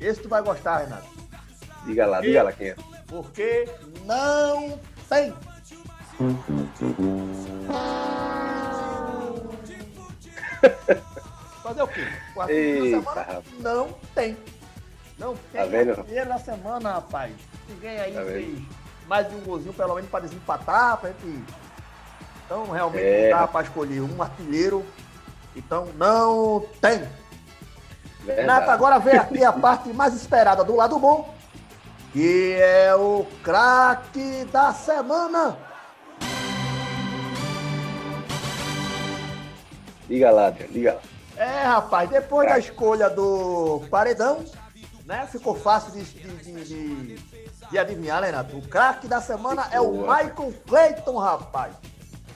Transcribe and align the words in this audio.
Esse 0.00 0.22
tu 0.22 0.28
vai 0.30 0.40
gostar, 0.40 0.78
Renato. 0.78 1.06
Diga 1.84 2.06
lá, 2.06 2.22
diga 2.22 2.44
lá 2.44 2.52
quem 2.52 2.68
é. 2.68 2.76
Porque 3.08 3.68
não 4.06 4.80
tem. 5.06 5.34
Fazer 11.62 11.82
o 11.82 11.88
quê? 11.88 12.06
O 12.34 12.40
artilheiro 12.40 13.02
da 13.02 13.12
semana 13.12 13.42
não 13.60 13.92
tem. 14.14 14.38
Não 15.18 15.36
tem 15.52 15.60
Tá 15.60 16.00
artilheiro 16.00 16.28
da 16.30 16.38
semana, 16.38 16.92
rapaz. 16.92 17.34
Ninguém 17.68 18.00
aí 18.00 18.14
Tá 18.14 18.22
mais 19.08 19.28
de 19.28 19.34
um 19.34 19.40
golzinho, 19.40 19.72
pelo 19.72 19.94
menos, 19.94 20.10
para 20.10 20.20
desempatar, 20.20 20.98
pra 20.98 21.10
gente. 21.10 21.44
Então, 22.44 22.70
realmente, 22.70 23.04
É. 23.04 23.30
não 23.30 23.38
dá 23.40 23.46
para 23.48 23.62
escolher 23.66 24.00
um 24.02 24.22
artilheiro. 24.22 24.84
Então, 25.56 25.88
não 25.96 26.64
tem. 26.80 27.08
Verdade. 28.20 28.70
Agora 28.70 28.98
vem 28.98 29.16
aqui 29.16 29.42
a 29.42 29.52
parte 29.52 29.88
mais 29.90 30.14
esperada 30.14 30.62
do 30.62 30.76
lado 30.76 30.98
bom, 30.98 31.34
que 32.12 32.54
é 32.60 32.94
o 32.94 33.26
craque 33.42 34.44
da 34.52 34.72
semana. 34.72 35.56
Diga 40.06 40.30
lá, 40.30 40.50
diga 40.50 40.94
lá. 40.94 41.00
É, 41.44 41.62
rapaz, 41.62 42.10
depois 42.10 42.48
da 42.48 42.58
escolha 42.58 43.08
do 43.08 43.82
Paredão, 43.90 44.44
né? 45.08 45.26
Ficou 45.26 45.54
fácil 45.54 45.90
de, 45.92 46.04
de, 46.04 46.64
de- 46.64 47.16
de- 47.70 47.78
adivinhar, 47.78 48.20
né, 48.20 48.26
Renato? 48.26 48.56
O 48.58 48.62
craque 48.68 49.08
da 49.08 49.20
semana 49.20 49.66
é 49.72 49.80
o. 49.80 50.02
Michael 50.02 50.54
Clayton, 50.66 51.16
rapaz. 51.16 51.72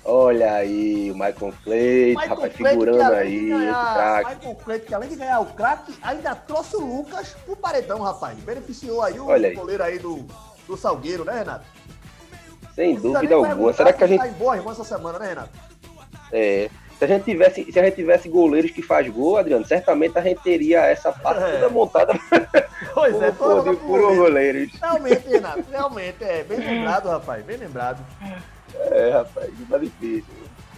Olha 0.05 0.55
aí, 0.55 1.13
o 1.13 1.15
Michael 1.15 1.55
Clay, 1.63 2.09
Michael 2.09 2.29
rapaz, 2.31 2.57
Clayton, 2.57 2.81
figurando 2.81 3.13
aí, 3.15 3.49
ganhar, 3.51 3.95
craque. 3.95 4.35
Michael 4.35 4.55
Clayton, 4.57 4.87
que 4.87 4.95
além 4.95 5.09
de 5.11 5.17
ganhar 5.17 5.41
o 5.41 5.47
craque, 5.47 5.97
ainda 6.03 6.35
trouxe 6.35 6.75
o 6.77 6.81
Lucas 6.81 7.37
pro 7.45 7.55
Paredão, 7.55 8.01
rapaz. 8.01 8.37
Beneficiou 8.39 9.03
aí 9.03 9.21
o 9.21 9.27
Olha 9.27 9.49
aí. 9.51 9.55
goleiro 9.55 9.83
aí 9.85 9.99
do, 10.01 10.17
do 10.17 10.53
do 10.67 10.77
Salgueiro, 10.77 11.25
né, 11.25 11.39
Renato? 11.39 11.65
Sem 12.75 12.95
dúvida 12.97 13.35
alguma. 13.35 13.73
Será 13.73 13.93
que 13.93 14.03
a 14.03 14.07
gente. 14.07 14.19
Tá 14.21 14.29
em 14.29 14.33
boa 14.33 14.57
irmã 14.57 14.73
essa 14.73 14.85
semana, 14.85 15.19
né, 15.19 15.29
Renato? 15.29 15.51
é, 16.33 16.71
se 17.07 17.13
a 17.13 17.17
gente 17.17 17.25
tivesse, 17.25 17.73
se 17.73 17.81
a 17.81 17.85
gente 17.85 17.97
tivesse 17.97 18.29
goleiros 18.29 18.71
que 18.71 18.81
faz 18.81 19.09
gol, 19.09 19.37
Adriano, 19.37 19.65
certamente 19.67 20.17
a 20.17 20.23
gente 20.23 20.41
teria 20.41 20.83
essa 20.87 21.11
parte 21.11 21.43
É. 21.43 21.53
toda 21.55 21.69
montada 21.69 22.13
Pois 22.95 23.21
é, 23.21 23.33
toda 23.33 23.63
por, 23.73 23.77
por 23.77 23.77
por 23.81 24.01
goleiro. 24.01 24.17
goleiros. 24.23 24.73
Realmente, 24.81 25.29
Renato, 25.29 25.65
realmente, 25.71 26.23
é 26.23 26.45
bem 26.45 26.59
lembrado, 26.59 27.09
rapaz, 27.09 27.45
bem 27.45 27.57
lembrado. 27.57 28.05
É, 28.77 29.11
rapaz, 29.11 29.51
tá 29.69 29.79
difícil. 29.79 30.25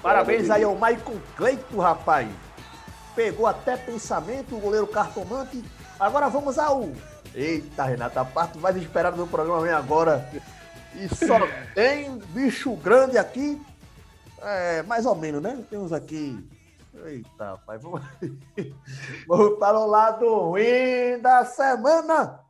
Parabéns 0.03 0.49
aí 0.51 0.63
ao 0.63 0.75
Maicon 0.75 1.17
Cleito, 1.37 1.79
rapaz. 1.79 2.27
Pegou 3.15 3.47
até 3.47 3.77
pensamento, 3.77 4.57
o 4.57 4.61
goleiro 4.61 4.87
cartomante. 4.87 5.63
Agora 6.01 6.29
vamos 6.29 6.59
ao. 6.59 6.89
Eita, 7.35 7.85
Renato, 7.85 8.19
a 8.19 8.25
parte 8.25 8.57
mais 8.59 8.77
esperada 8.77 9.17
do 9.17 9.27
programa 9.27 9.61
vem 9.61 9.73
agora. 9.73 10.27
E 10.95 11.09
só 11.15 11.39
tem 11.75 12.17
bicho 12.29 12.73
grande 12.77 13.19
aqui. 13.19 13.61
É, 14.45 14.83
mais 14.83 15.07
ou 15.07 15.15
menos, 15.15 15.43
né? 15.43 15.65
Temos 15.71 15.93
aqui. 15.93 16.47
Eita, 17.07 17.53
rapaz, 17.53 17.83
vamos, 17.83 18.03
vamos 19.27 19.59
para 19.59 19.79
o 19.79 19.87
lado 19.87 20.33
ruim 20.33 21.19
da 21.21 21.45
semana. 21.45 22.41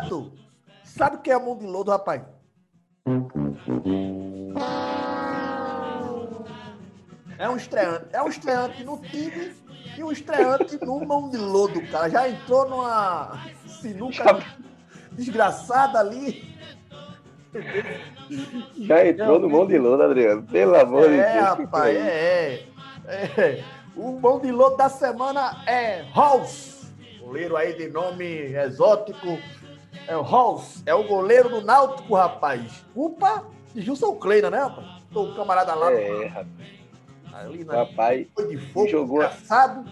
Renato, 0.00 0.32
sabe 0.82 1.16
o 1.16 1.18
que 1.20 1.30
é 1.30 1.38
mundo 1.38 1.60
de 1.60 1.66
lodo, 1.66 1.90
rapaz? 1.90 2.22
É 7.38 7.48
um 7.48 7.56
estreante. 7.56 8.06
É 8.12 8.22
um 8.22 8.28
estreante 8.28 8.84
no 8.84 8.98
time 8.98 9.52
e 9.96 10.02
um 10.02 10.12
estreante 10.12 10.78
no 10.84 11.04
mão 11.04 11.28
de 11.28 11.36
lodo, 11.36 11.80
cara. 11.88 12.08
Já 12.08 12.28
entrou 12.28 12.68
numa 12.68 13.46
sinuca 13.66 14.40
desgraçada 15.12 15.98
ali. 16.00 16.50
Já 18.78 19.06
entrou 19.06 19.38
no 19.38 19.48
mão 19.48 19.66
de 19.66 19.78
lodo, 19.78 20.02
Adriano. 20.02 20.42
Pelo 20.44 20.76
amor 20.76 21.08
de 21.08 21.16
Deus. 21.16 21.20
É, 21.20 21.32
que 21.32 21.38
rapaz, 21.38 21.96
é, 21.96 22.64
é, 23.06 23.24
é. 23.38 23.64
O 23.96 24.12
mão 24.12 24.38
de 24.38 24.52
lodo 24.52 24.76
da 24.76 24.88
semana 24.88 25.62
é 25.66 26.04
Halls. 26.14 26.80
Goleiro 27.20 27.56
aí 27.56 27.74
de 27.74 27.88
nome 27.88 28.24
exótico. 28.24 29.38
É 30.06 30.16
o 30.16 30.22
Halls. 30.22 30.82
É 30.86 30.94
o 30.94 31.04
goleiro 31.06 31.48
do 31.48 31.60
Náutico, 31.60 32.14
rapaz. 32.14 32.84
Culpa 32.94 33.44
de 33.74 33.80
Gilson 33.82 34.14
Kleina, 34.16 34.50
né, 34.50 34.58
rapaz? 34.58 34.86
O 35.14 35.34
camarada 35.34 35.74
lá 35.74 35.92
É, 35.92 36.26
rapaz. 36.26 36.46
ali 37.32 37.64
na 37.64 37.74
Rapaz, 37.74 38.26
foi 38.34 38.46
de 38.48 38.58
fogo, 38.72 38.88
jogou- 38.88 39.16
engraçado. 39.18 39.84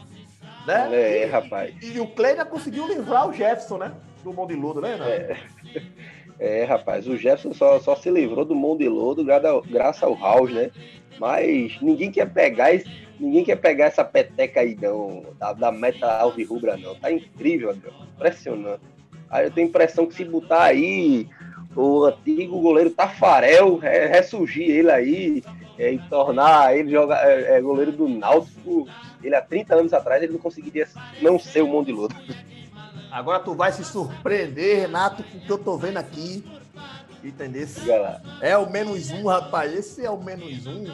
Né? 0.67 0.89
É, 0.95 1.23
E- 1.23 1.27
rapaz. 1.27 1.75
E, 1.83 1.99
o 2.01 2.07
Kleina 2.09 2.45
conseguiu 2.45 2.87
livrar 2.87 3.29
o 3.29 3.33
Jefferson, 3.33 3.79
né? 3.79 3.95
Do 4.23 4.33
mão 4.33 4.47
de 4.47 4.55
lodo, 4.55 4.81
né, 4.81 4.93
Renato? 4.95 5.11
É. 5.11 5.37
É, 6.41 6.63
rapaz, 6.63 7.09
o 7.09 7.17
Jefferson 7.17 7.53
só, 7.53 7.81
só 7.81 7.97
se 7.97 8.09
livrou 8.09 8.45
do 8.45 8.55
mão 8.55 8.77
de 8.77 8.89
lodo 8.89 9.25
graças 9.25 10.03
ao 10.05 10.15
House, 10.15 10.53
né? 10.53 10.71
Mas 11.19 11.77
ninguém 11.83 12.13
quer 12.13 12.33
pegar 12.33 12.73
esse, 12.73 12.89
ninguém 13.19 13.43
quer 13.45 13.57
pegar 13.57 13.87
essa 13.87 14.05
peteca 14.05 14.61
aí, 14.61 14.77
não, 14.81 15.25
da, 15.37 15.53
da 15.53 15.73
meta 15.73 16.07
alvirrubra, 16.07 16.77
não. 16.77 16.95
Tá 16.95 17.11
incrível, 17.11 17.71
Adriano. 17.71 18.07
Impressionante. 18.15 18.81
Aí 19.31 19.47
eu 19.47 19.51
tenho 19.51 19.67
a 19.67 19.71
impressão 19.71 20.07
que 20.07 20.15
se 20.15 20.25
botar 20.25 20.65
aí 20.65 21.29
o 21.77 22.05
antigo 22.05 22.61
goleiro 22.61 22.91
Tafarel, 22.91 23.79
é, 23.83 24.07
ressurgir 24.07 24.69
ele 24.69 24.91
aí 24.91 25.45
é, 25.79 25.93
e 25.93 25.99
tornar 26.09 26.77
ele 26.77 26.91
jogar, 26.91 27.25
é, 27.25 27.57
é, 27.57 27.61
goleiro 27.61 27.93
do 27.93 28.09
Náutico, 28.09 28.89
ele 29.23 29.35
há 29.35 29.41
30 29.41 29.75
anos 29.75 29.93
atrás 29.93 30.23
ele 30.23 30.33
não 30.33 30.41
conseguiria 30.41 30.89
não 31.23 31.39
ser 31.39 31.63
o 31.63 31.69
mão 31.69 31.85
de 31.85 31.93
lodo. 31.93 32.15
Agora 33.11 33.41
tu 33.41 33.55
vai 33.55 33.73
se 33.73 33.85
surpreender, 33.85 34.81
Renato, 34.81 35.23
com 35.23 35.39
o 35.39 35.41
que 35.41 35.51
eu 35.51 35.59
tô 35.59 35.77
vendo 35.77 35.99
aqui. 35.99 36.45
Entendeu? 37.23 37.67
É 38.41 38.57
o 38.57 38.71
menos 38.71 39.11
um, 39.11 39.27
rapaz. 39.27 39.73
Esse 39.75 40.05
é 40.05 40.11
o 40.11 40.23
menos 40.23 40.67
um. 40.67 40.85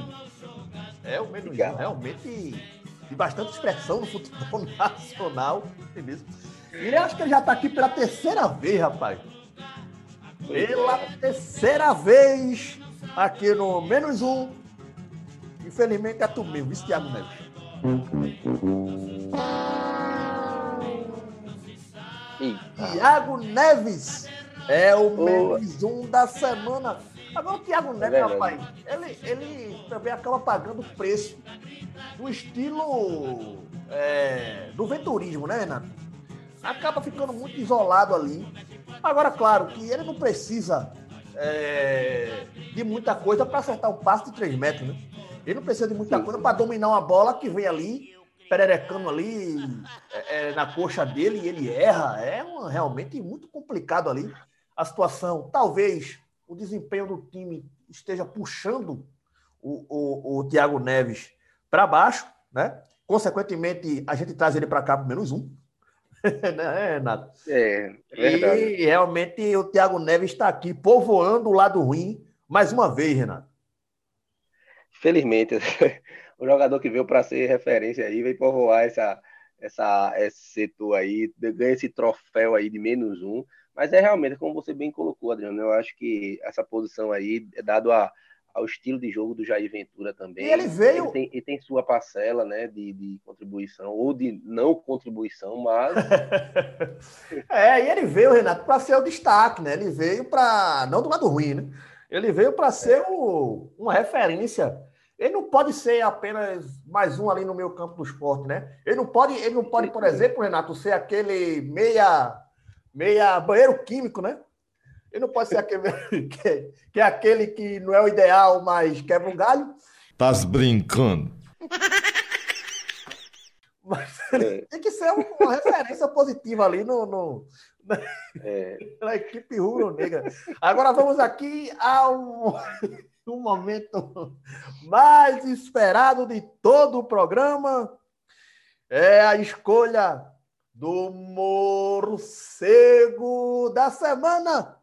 É 1.03 1.21
o 1.21 1.29
menos 1.29 1.59
um, 1.59 1.77
realmente 1.77 2.55
de 3.09 3.15
bastante 3.15 3.53
expressão 3.53 4.01
no 4.01 4.07
futebol 4.07 4.65
nacional. 4.79 5.65
Entendeu? 5.91 6.19
E 6.81 6.89
eu 6.89 7.03
acho 7.03 7.17
que 7.17 7.23
ele 7.23 7.31
já 7.31 7.41
tá 7.41 7.53
aqui 7.53 7.69
pela 7.69 7.89
terceira 7.89 8.49
vez, 8.49 8.81
rapaz. 8.81 9.19
Pela 10.47 10.99
terceira 11.21 11.93
vez 11.95 12.79
aqui 13.17 13.55
no 13.55 13.81
menos 13.81 14.23
um. 14.23 14.51
Infelizmente 15.65 16.23
é 16.23 16.27
tu 16.27 16.45
mesmo, 16.45 16.73
isso, 16.73 16.87
Thiago 16.87 17.09
Neves. 17.09 17.45
Eita. 22.41 22.93
Thiago 22.93 23.37
Neves 23.39 24.29
é 24.69 24.95
o 24.95 25.11
menos 25.17 25.83
um 25.83 26.07
da 26.07 26.27
semana. 26.27 26.99
Agora 27.35 27.57
o 27.57 27.61
Thiago 27.61 27.93
Neves, 27.93 28.11
verdade. 28.11 28.33
rapaz, 28.33 28.61
ele, 28.87 29.19
ele 29.23 29.85
também 29.89 30.13
acaba 30.13 30.39
pagando 30.39 30.81
o 30.81 30.85
preço 30.85 31.37
do 32.17 32.29
estilo 32.29 33.65
é, 33.91 34.71
do 34.75 34.87
venturismo, 34.87 35.47
né, 35.47 35.61
Renato? 35.61 36.04
Acaba 36.65 37.01
ficando 37.03 37.33
muito 37.33 37.57
isolado 37.59 38.15
ali. 38.15 38.47
Agora, 39.03 39.31
claro, 39.31 39.67
que 39.67 39.89
ele 39.91 40.03
não 40.03 40.15
precisa 40.15 40.93
é, 41.37 42.47
de 42.75 42.83
muita 42.85 43.15
coisa 43.15 43.45
para 43.45 43.59
acertar 43.59 43.91
um 43.91 43.99
passe 43.99 44.27
de 44.27 44.33
3 44.33 44.57
metros, 44.57 44.89
né? 44.89 44.97
Ele 45.45 45.57
não 45.57 45.63
precisa 45.65 45.87
de 45.89 45.95
muita 45.95 46.19
coisa 46.21 46.39
para 46.39 46.57
dominar 46.57 46.89
uma 46.89 47.01
bola 47.01 47.35
que 47.35 47.51
vem 47.51 47.67
ali, 47.67 48.15
pererecando 48.49 49.09
ali 49.11 49.57
é, 50.11 50.49
é, 50.51 50.55
na 50.55 50.73
coxa 50.73 51.05
dele 51.05 51.41
e 51.41 51.49
ele 51.49 51.71
erra. 51.71 52.21
É 52.25 52.43
uma- 52.43 52.71
realmente 52.71 53.21
muito 53.21 53.47
complicado 53.49 54.09
ali 54.09 54.33
a 54.77 54.85
situação. 54.85 55.51
Talvez 55.53 56.19
o 56.47 56.55
desempenho 56.55 57.07
do 57.07 57.19
time 57.31 57.65
esteja 57.91 58.25
puxando 58.25 59.07
o, 59.61 59.85
o, 59.89 60.39
o 60.39 60.45
Thiago 60.45 60.79
Neves 60.79 61.31
para 61.71 61.87
baixo, 61.87 62.27
né? 62.53 62.81
Consequentemente, 63.07 64.03
a 64.07 64.15
gente 64.15 64.33
traz 64.33 64.57
ele 64.57 64.67
para 64.67 64.83
cá 64.83 64.97
por 64.97 65.07
menos 65.07 65.31
um. 65.31 65.51
né, 66.57 66.95
Renato? 66.95 67.33
É, 67.49 67.95
é 68.13 68.17
verdade. 68.17 68.63
E 68.63 68.85
realmente 68.85 69.57
o 69.57 69.65
Thiago 69.65 69.99
Neves 69.99 70.33
está 70.33 70.49
aqui 70.49 70.73
povoando 70.73 71.51
o 71.51 71.53
lado 71.53 71.81
ruim 71.81 72.25
mais 72.49 72.73
uma 72.73 72.93
vez, 72.95 73.17
Renato. 73.17 73.49
Felizmente, 75.01 75.57
o 76.39 76.47
jogador 76.47 76.81
que 76.81 76.89
veio 76.89 77.05
para 77.05 77.23
ser 77.23 77.47
referência 77.47 78.07
aí, 78.07 78.23
veio 78.23 78.39
povoar 78.39 78.85
essa, 78.85 79.21
essa, 79.61 80.15
esse 80.17 80.53
setor 80.53 80.95
aí, 80.95 81.33
ganha 81.39 81.73
esse 81.73 81.89
troféu 81.89 82.55
aí 82.55 82.71
de 82.71 82.79
menos 82.79 83.23
um. 83.23 83.45
Mas 83.75 83.93
é 83.93 84.01
realmente, 84.01 84.37
como 84.37 84.55
você 84.55 84.73
bem 84.73 84.91
colocou, 84.91 85.33
Adriano, 85.33 85.61
eu 85.61 85.73
acho 85.73 85.95
que 85.97 86.39
essa 86.43 86.65
posição 86.65 87.13
aí 87.13 87.47
é 87.55 87.63
dado 87.63 87.93
a, 87.93 88.11
ao 88.55 88.65
estilo 88.65 89.01
de 89.01 89.11
jogo 89.11 89.35
do 89.35 89.45
Jair 89.45 89.69
Ventura 89.71 90.15
também. 90.15 90.47
E 90.47 90.53
ele 90.53 90.69
veio- 90.69 91.05
Ele 91.07 91.13
tem, 91.13 91.31
ele 91.33 91.43
tem 91.43 91.61
sua 91.61 91.83
parcela 91.83 92.45
né, 92.45 92.69
de, 92.69 92.93
de 92.93 93.21
contribuição, 93.25 93.91
ou 93.91 94.15
de 94.15 94.41
não 94.45 94.75
contribuição, 94.75 95.57
mas 95.57 95.95
É, 97.51 97.85
e 97.85 97.91
ele 97.91 98.07
veio, 98.07 98.33
Renato, 98.33 98.65
para 98.65 98.79
ser 98.81 98.95
o 98.97 99.03
destaque, 99.03 99.61
né? 99.61 99.73
Ele 99.75 99.91
veio 99.91 100.25
para. 100.25 100.87
Não 100.91 101.03
do 101.03 101.09
lado 101.09 101.27
ruim, 101.27 101.55
né? 101.55 101.65
Ele 102.11 102.31
veio 102.33 102.53
para 102.53 102.71
ser 102.71 103.03
o- 103.09 103.73
uma 103.79 103.93
referência. 103.93 104.79
Ele 105.19 105.33
não 105.35 105.45
pode 105.45 105.73
ser 105.73 106.01
apenas 106.03 106.65
mais 106.87 107.19
um 107.19 107.31
ali 107.31 107.45
no 107.45 107.55
meio 107.55 107.71
campo 107.71 107.97
do 107.97 108.03
esporte, 108.03 108.47
né? 108.49 108.77
Ele 108.85 108.97
não 108.97 109.07
pode, 109.07 109.35
ele 109.35 109.55
não 109.55 109.65
pode, 109.65 109.91
por 109.91 110.05
exemplo, 110.05 110.43
Renato, 110.43 110.75
ser 110.75 110.93
aquele 110.93 111.61
meia, 111.63 112.37
meia 112.93 113.39
banheiro 113.41 113.83
químico, 113.85 114.21
né? 114.21 114.39
Ele 115.15 115.21
não 115.27 115.33
pode 115.33 115.49
ser 115.49 115.57
aquele 115.59 115.83
que, 116.29 116.73
que 116.93 116.99
é 116.99 117.03
aquele 117.05 117.47
que 117.47 117.79
não 117.79 117.95
é 117.95 118.03
o 118.03 118.09
ideal, 118.09 118.61
mas 118.65 119.01
quebra 119.01 119.31
um 119.31 119.37
galho. 119.37 119.73
Tás 120.19 120.43
brincando. 120.45 121.33
Mas 123.85 124.19
ele 124.33 124.63
tem 124.71 124.81
que 124.81 124.91
ser 124.91 125.13
um- 125.13 125.25
uma 125.41 125.55
referência 125.55 126.09
positiva 126.09 126.65
ali 126.65 126.83
no, 126.83 127.07
no, 127.07 127.47
é, 128.43 128.77
na 129.01 129.15
equipe 129.15 129.57
rubro-negra. 129.57 130.25
Agora 130.61 130.93
vamos 130.93 131.21
aqui 131.21 131.71
ao 131.79 132.59
um 133.27 133.41
momento 133.41 134.37
mais 134.83 135.45
esperado 135.47 136.27
de 136.27 136.41
todo 136.61 136.99
o 136.99 137.05
programa. 137.05 137.97
é 138.91 139.21
a 139.21 139.37
escolha 139.37 140.27
do 140.75 141.11
morcego 142.55 143.71
da 143.75 143.91
semana. 143.91 144.77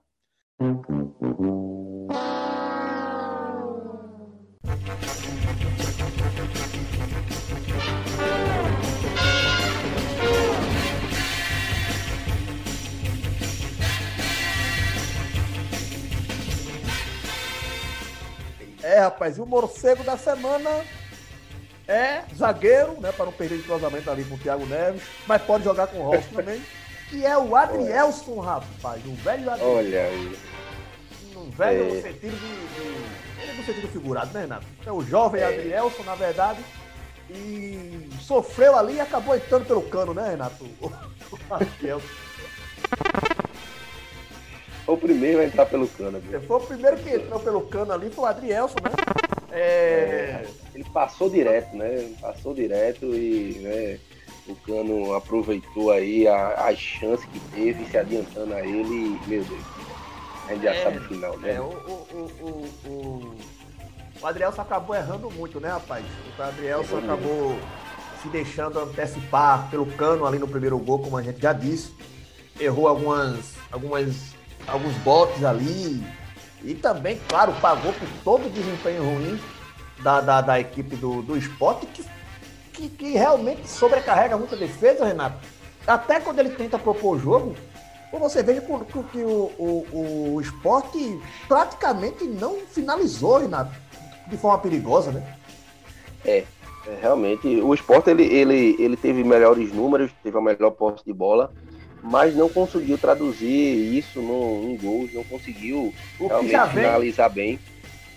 É, 18.84 19.00
rapaz, 19.00 19.40
e 19.40 19.42
o 19.42 19.48
morcego 19.48 20.04
da 20.04 20.16
semana 20.16 20.70
é 21.88 22.22
zagueiro, 22.36 23.02
né? 23.02 23.12
Para 23.12 23.26
não 23.26 23.34
perder 23.34 23.58
de 23.58 23.64
cruzamento 23.64 24.12
ali 24.12 24.24
com 24.26 24.36
o 24.36 24.38
Thiago 24.38 24.68
Neves, 24.68 25.02
mas 25.26 25.42
pode 25.42 25.64
jogar 25.64 25.88
com 25.88 25.98
o 25.98 26.04
Rolf 26.04 26.32
também. 26.32 26.62
Que 27.10 27.26
é 27.26 27.38
o 27.38 27.56
Adrielson, 27.56 28.40
rapaz, 28.40 29.06
o 29.06 29.14
velho 29.16 29.50
Adrielson. 29.50 29.78
Olha 29.78 30.04
aí. 30.04 30.51
Velho 31.58 31.84
É. 31.84 31.88
no 31.88 32.02
sentido 32.02 32.40
de, 32.40 32.56
de- 32.74 33.42
Ele 33.42 33.52
é 33.52 33.54
no 33.54 33.64
sentido 33.66 33.88
figurado, 33.90 34.34
né, 34.34 34.42
Renato? 34.42 34.66
É 34.86 34.92
o 34.92 35.02
jovem 35.04 35.44
Adrielson, 35.44 36.04
na 36.04 36.16
verdade. 36.16 36.60
E 37.30 38.10
sofreu 38.20 38.76
ali 38.78 38.96
e 38.96 39.00
acabou 39.00 39.36
entrando 39.36 39.66
pelo 39.66 39.82
cano, 39.84 40.14
né, 40.14 40.30
Renato? 40.32 40.66
O 40.82 40.92
Adrielson. 41.54 42.08
Foi 44.86 44.96
o 44.96 44.98
primeiro 44.98 45.40
a 45.40 45.46
entrar 45.46 45.66
pelo 45.68 45.88
cano. 45.88 46.20
viu? 46.20 46.42
Foi 46.42 46.58
o 46.58 46.62
primeiro 46.62 46.98
que 46.98 47.10
entrou 47.10 47.40
pelo 47.40 47.62
cano 47.62 47.94
ali, 47.94 48.10
foi 48.10 48.24
o 48.24 48.28
Adrielson, 48.28 48.78
né? 48.84 48.92
É, 49.52 50.46
Ele 50.74 50.84
passou 50.94 51.30
direto, 51.30 51.76
né? 51.76 52.10
Passou 52.22 52.54
direto 52.54 53.06
e 53.14 53.60
né, 53.62 54.00
o 54.48 54.56
Cano 54.56 55.14
aproveitou 55.14 55.92
aí 55.92 56.26
a, 56.28 56.54
as 56.68 56.80
chances 56.80 57.26
que 57.26 57.40
teve, 57.54 57.86
se 57.86 57.98
adiantando 57.98 58.54
a 58.54 58.62
ele. 58.62 58.94
e, 58.94 59.20
Meu 59.28 59.44
Deus, 59.44 59.62
a 60.52 60.56
gente 60.56 60.64
já 60.64 60.74
É, 60.74 60.84
sabe 60.84 60.98
o 60.98 61.02
final, 61.02 61.38
né? 61.38 61.54
É, 61.54 61.62
o, 61.62 61.64
o, 61.64 62.70
o, 62.86 63.36
o, 64.22 64.28
Adrielson 64.28 64.62
acabou 64.62 64.96
errando 64.96 65.32
muito, 65.32 65.60
né, 65.60 65.70
rapaz? 65.70 66.06
O 66.38 66.42
Adrielson 66.42 66.98
Errou 66.98 67.04
acabou 67.04 67.60
se 68.22 68.28
deixando 68.30 68.80
antecipar 68.80 69.70
pelo 69.70 69.86
cano 69.86 70.26
ali 70.26 70.38
no 70.38 70.48
primeiro 70.48 70.78
gol, 70.78 71.00
como 71.00 71.18
a 71.18 71.24
gente 71.24 71.42
já 71.42 71.54
disse. 71.54 71.94
Errou 72.60 72.88
algumas, 72.88 73.54
algumas, 73.72 74.36
alguns 74.68 74.96
botes 74.98 75.44
ali. 75.44 76.04
E 76.64 76.76
também, 76.76 77.20
claro, 77.28 77.54
pagou 77.54 77.92
por 77.94 78.08
todo 78.24 78.46
o 78.46 78.50
desempenho 78.50 79.04
ruim 79.04 79.40
da, 80.04 80.22
da, 80.22 80.42
da 80.42 80.60
equipe 80.60 80.96
do, 80.96 81.24
do 81.24 81.36
esporte, 81.36 81.88
que, 81.88 82.06
que, 82.74 82.90
que 82.90 83.12
realmente 83.14 83.68
sobrecarrega 83.68 84.38
muita 84.38 84.56
defesa, 84.56 85.06
Renato. 85.06 85.38
Até 85.88 86.20
quando 86.20 86.38
ele 86.38 86.52
tenta 86.52 86.78
propor 86.78 87.16
o 87.16 87.20
jogo, 87.20 87.56
Pô, 88.12 88.20
você 88.20 88.44
veja 88.44 88.60
que, 88.62 88.68
o- 89.24 89.52
o, 89.58 90.34
o, 90.36 90.42
esporte 90.42 91.18
praticamente 91.48 92.26
não 92.26 92.58
finalizou, 92.68 93.38
Renato, 93.38 93.72
de 94.28 94.36
forma 94.38 94.58
perigosa, 94.60 95.14
né? 95.14 95.24
É, 96.26 96.40
é, 96.40 96.46
realmente, 97.02 97.48
o 97.48 97.74
esporte 97.74 98.10
ele, 98.10 98.24
ele, 98.24 98.76
ele 98.78 98.98
teve 98.98 99.24
melhores 99.24 99.72
números, 99.72 100.12
teve 100.22 100.38
a 100.38 100.42
melhor 100.42 100.72
posse 100.72 101.06
de 101.06 101.14
bola, 101.14 101.54
mas 102.04 102.36
não 102.36 102.50
conseguiu 102.50 102.98
traduzir 102.98 103.48
isso 103.98 104.22
no, 104.22 104.70
em 104.70 104.78
gols, 104.78 105.14
não 105.14 105.24
conseguiu 105.24 105.94
O 106.20 106.28
realmente 106.28 106.52
vem- 106.74 106.84
finalizar 106.84 107.30
bem. 107.30 107.60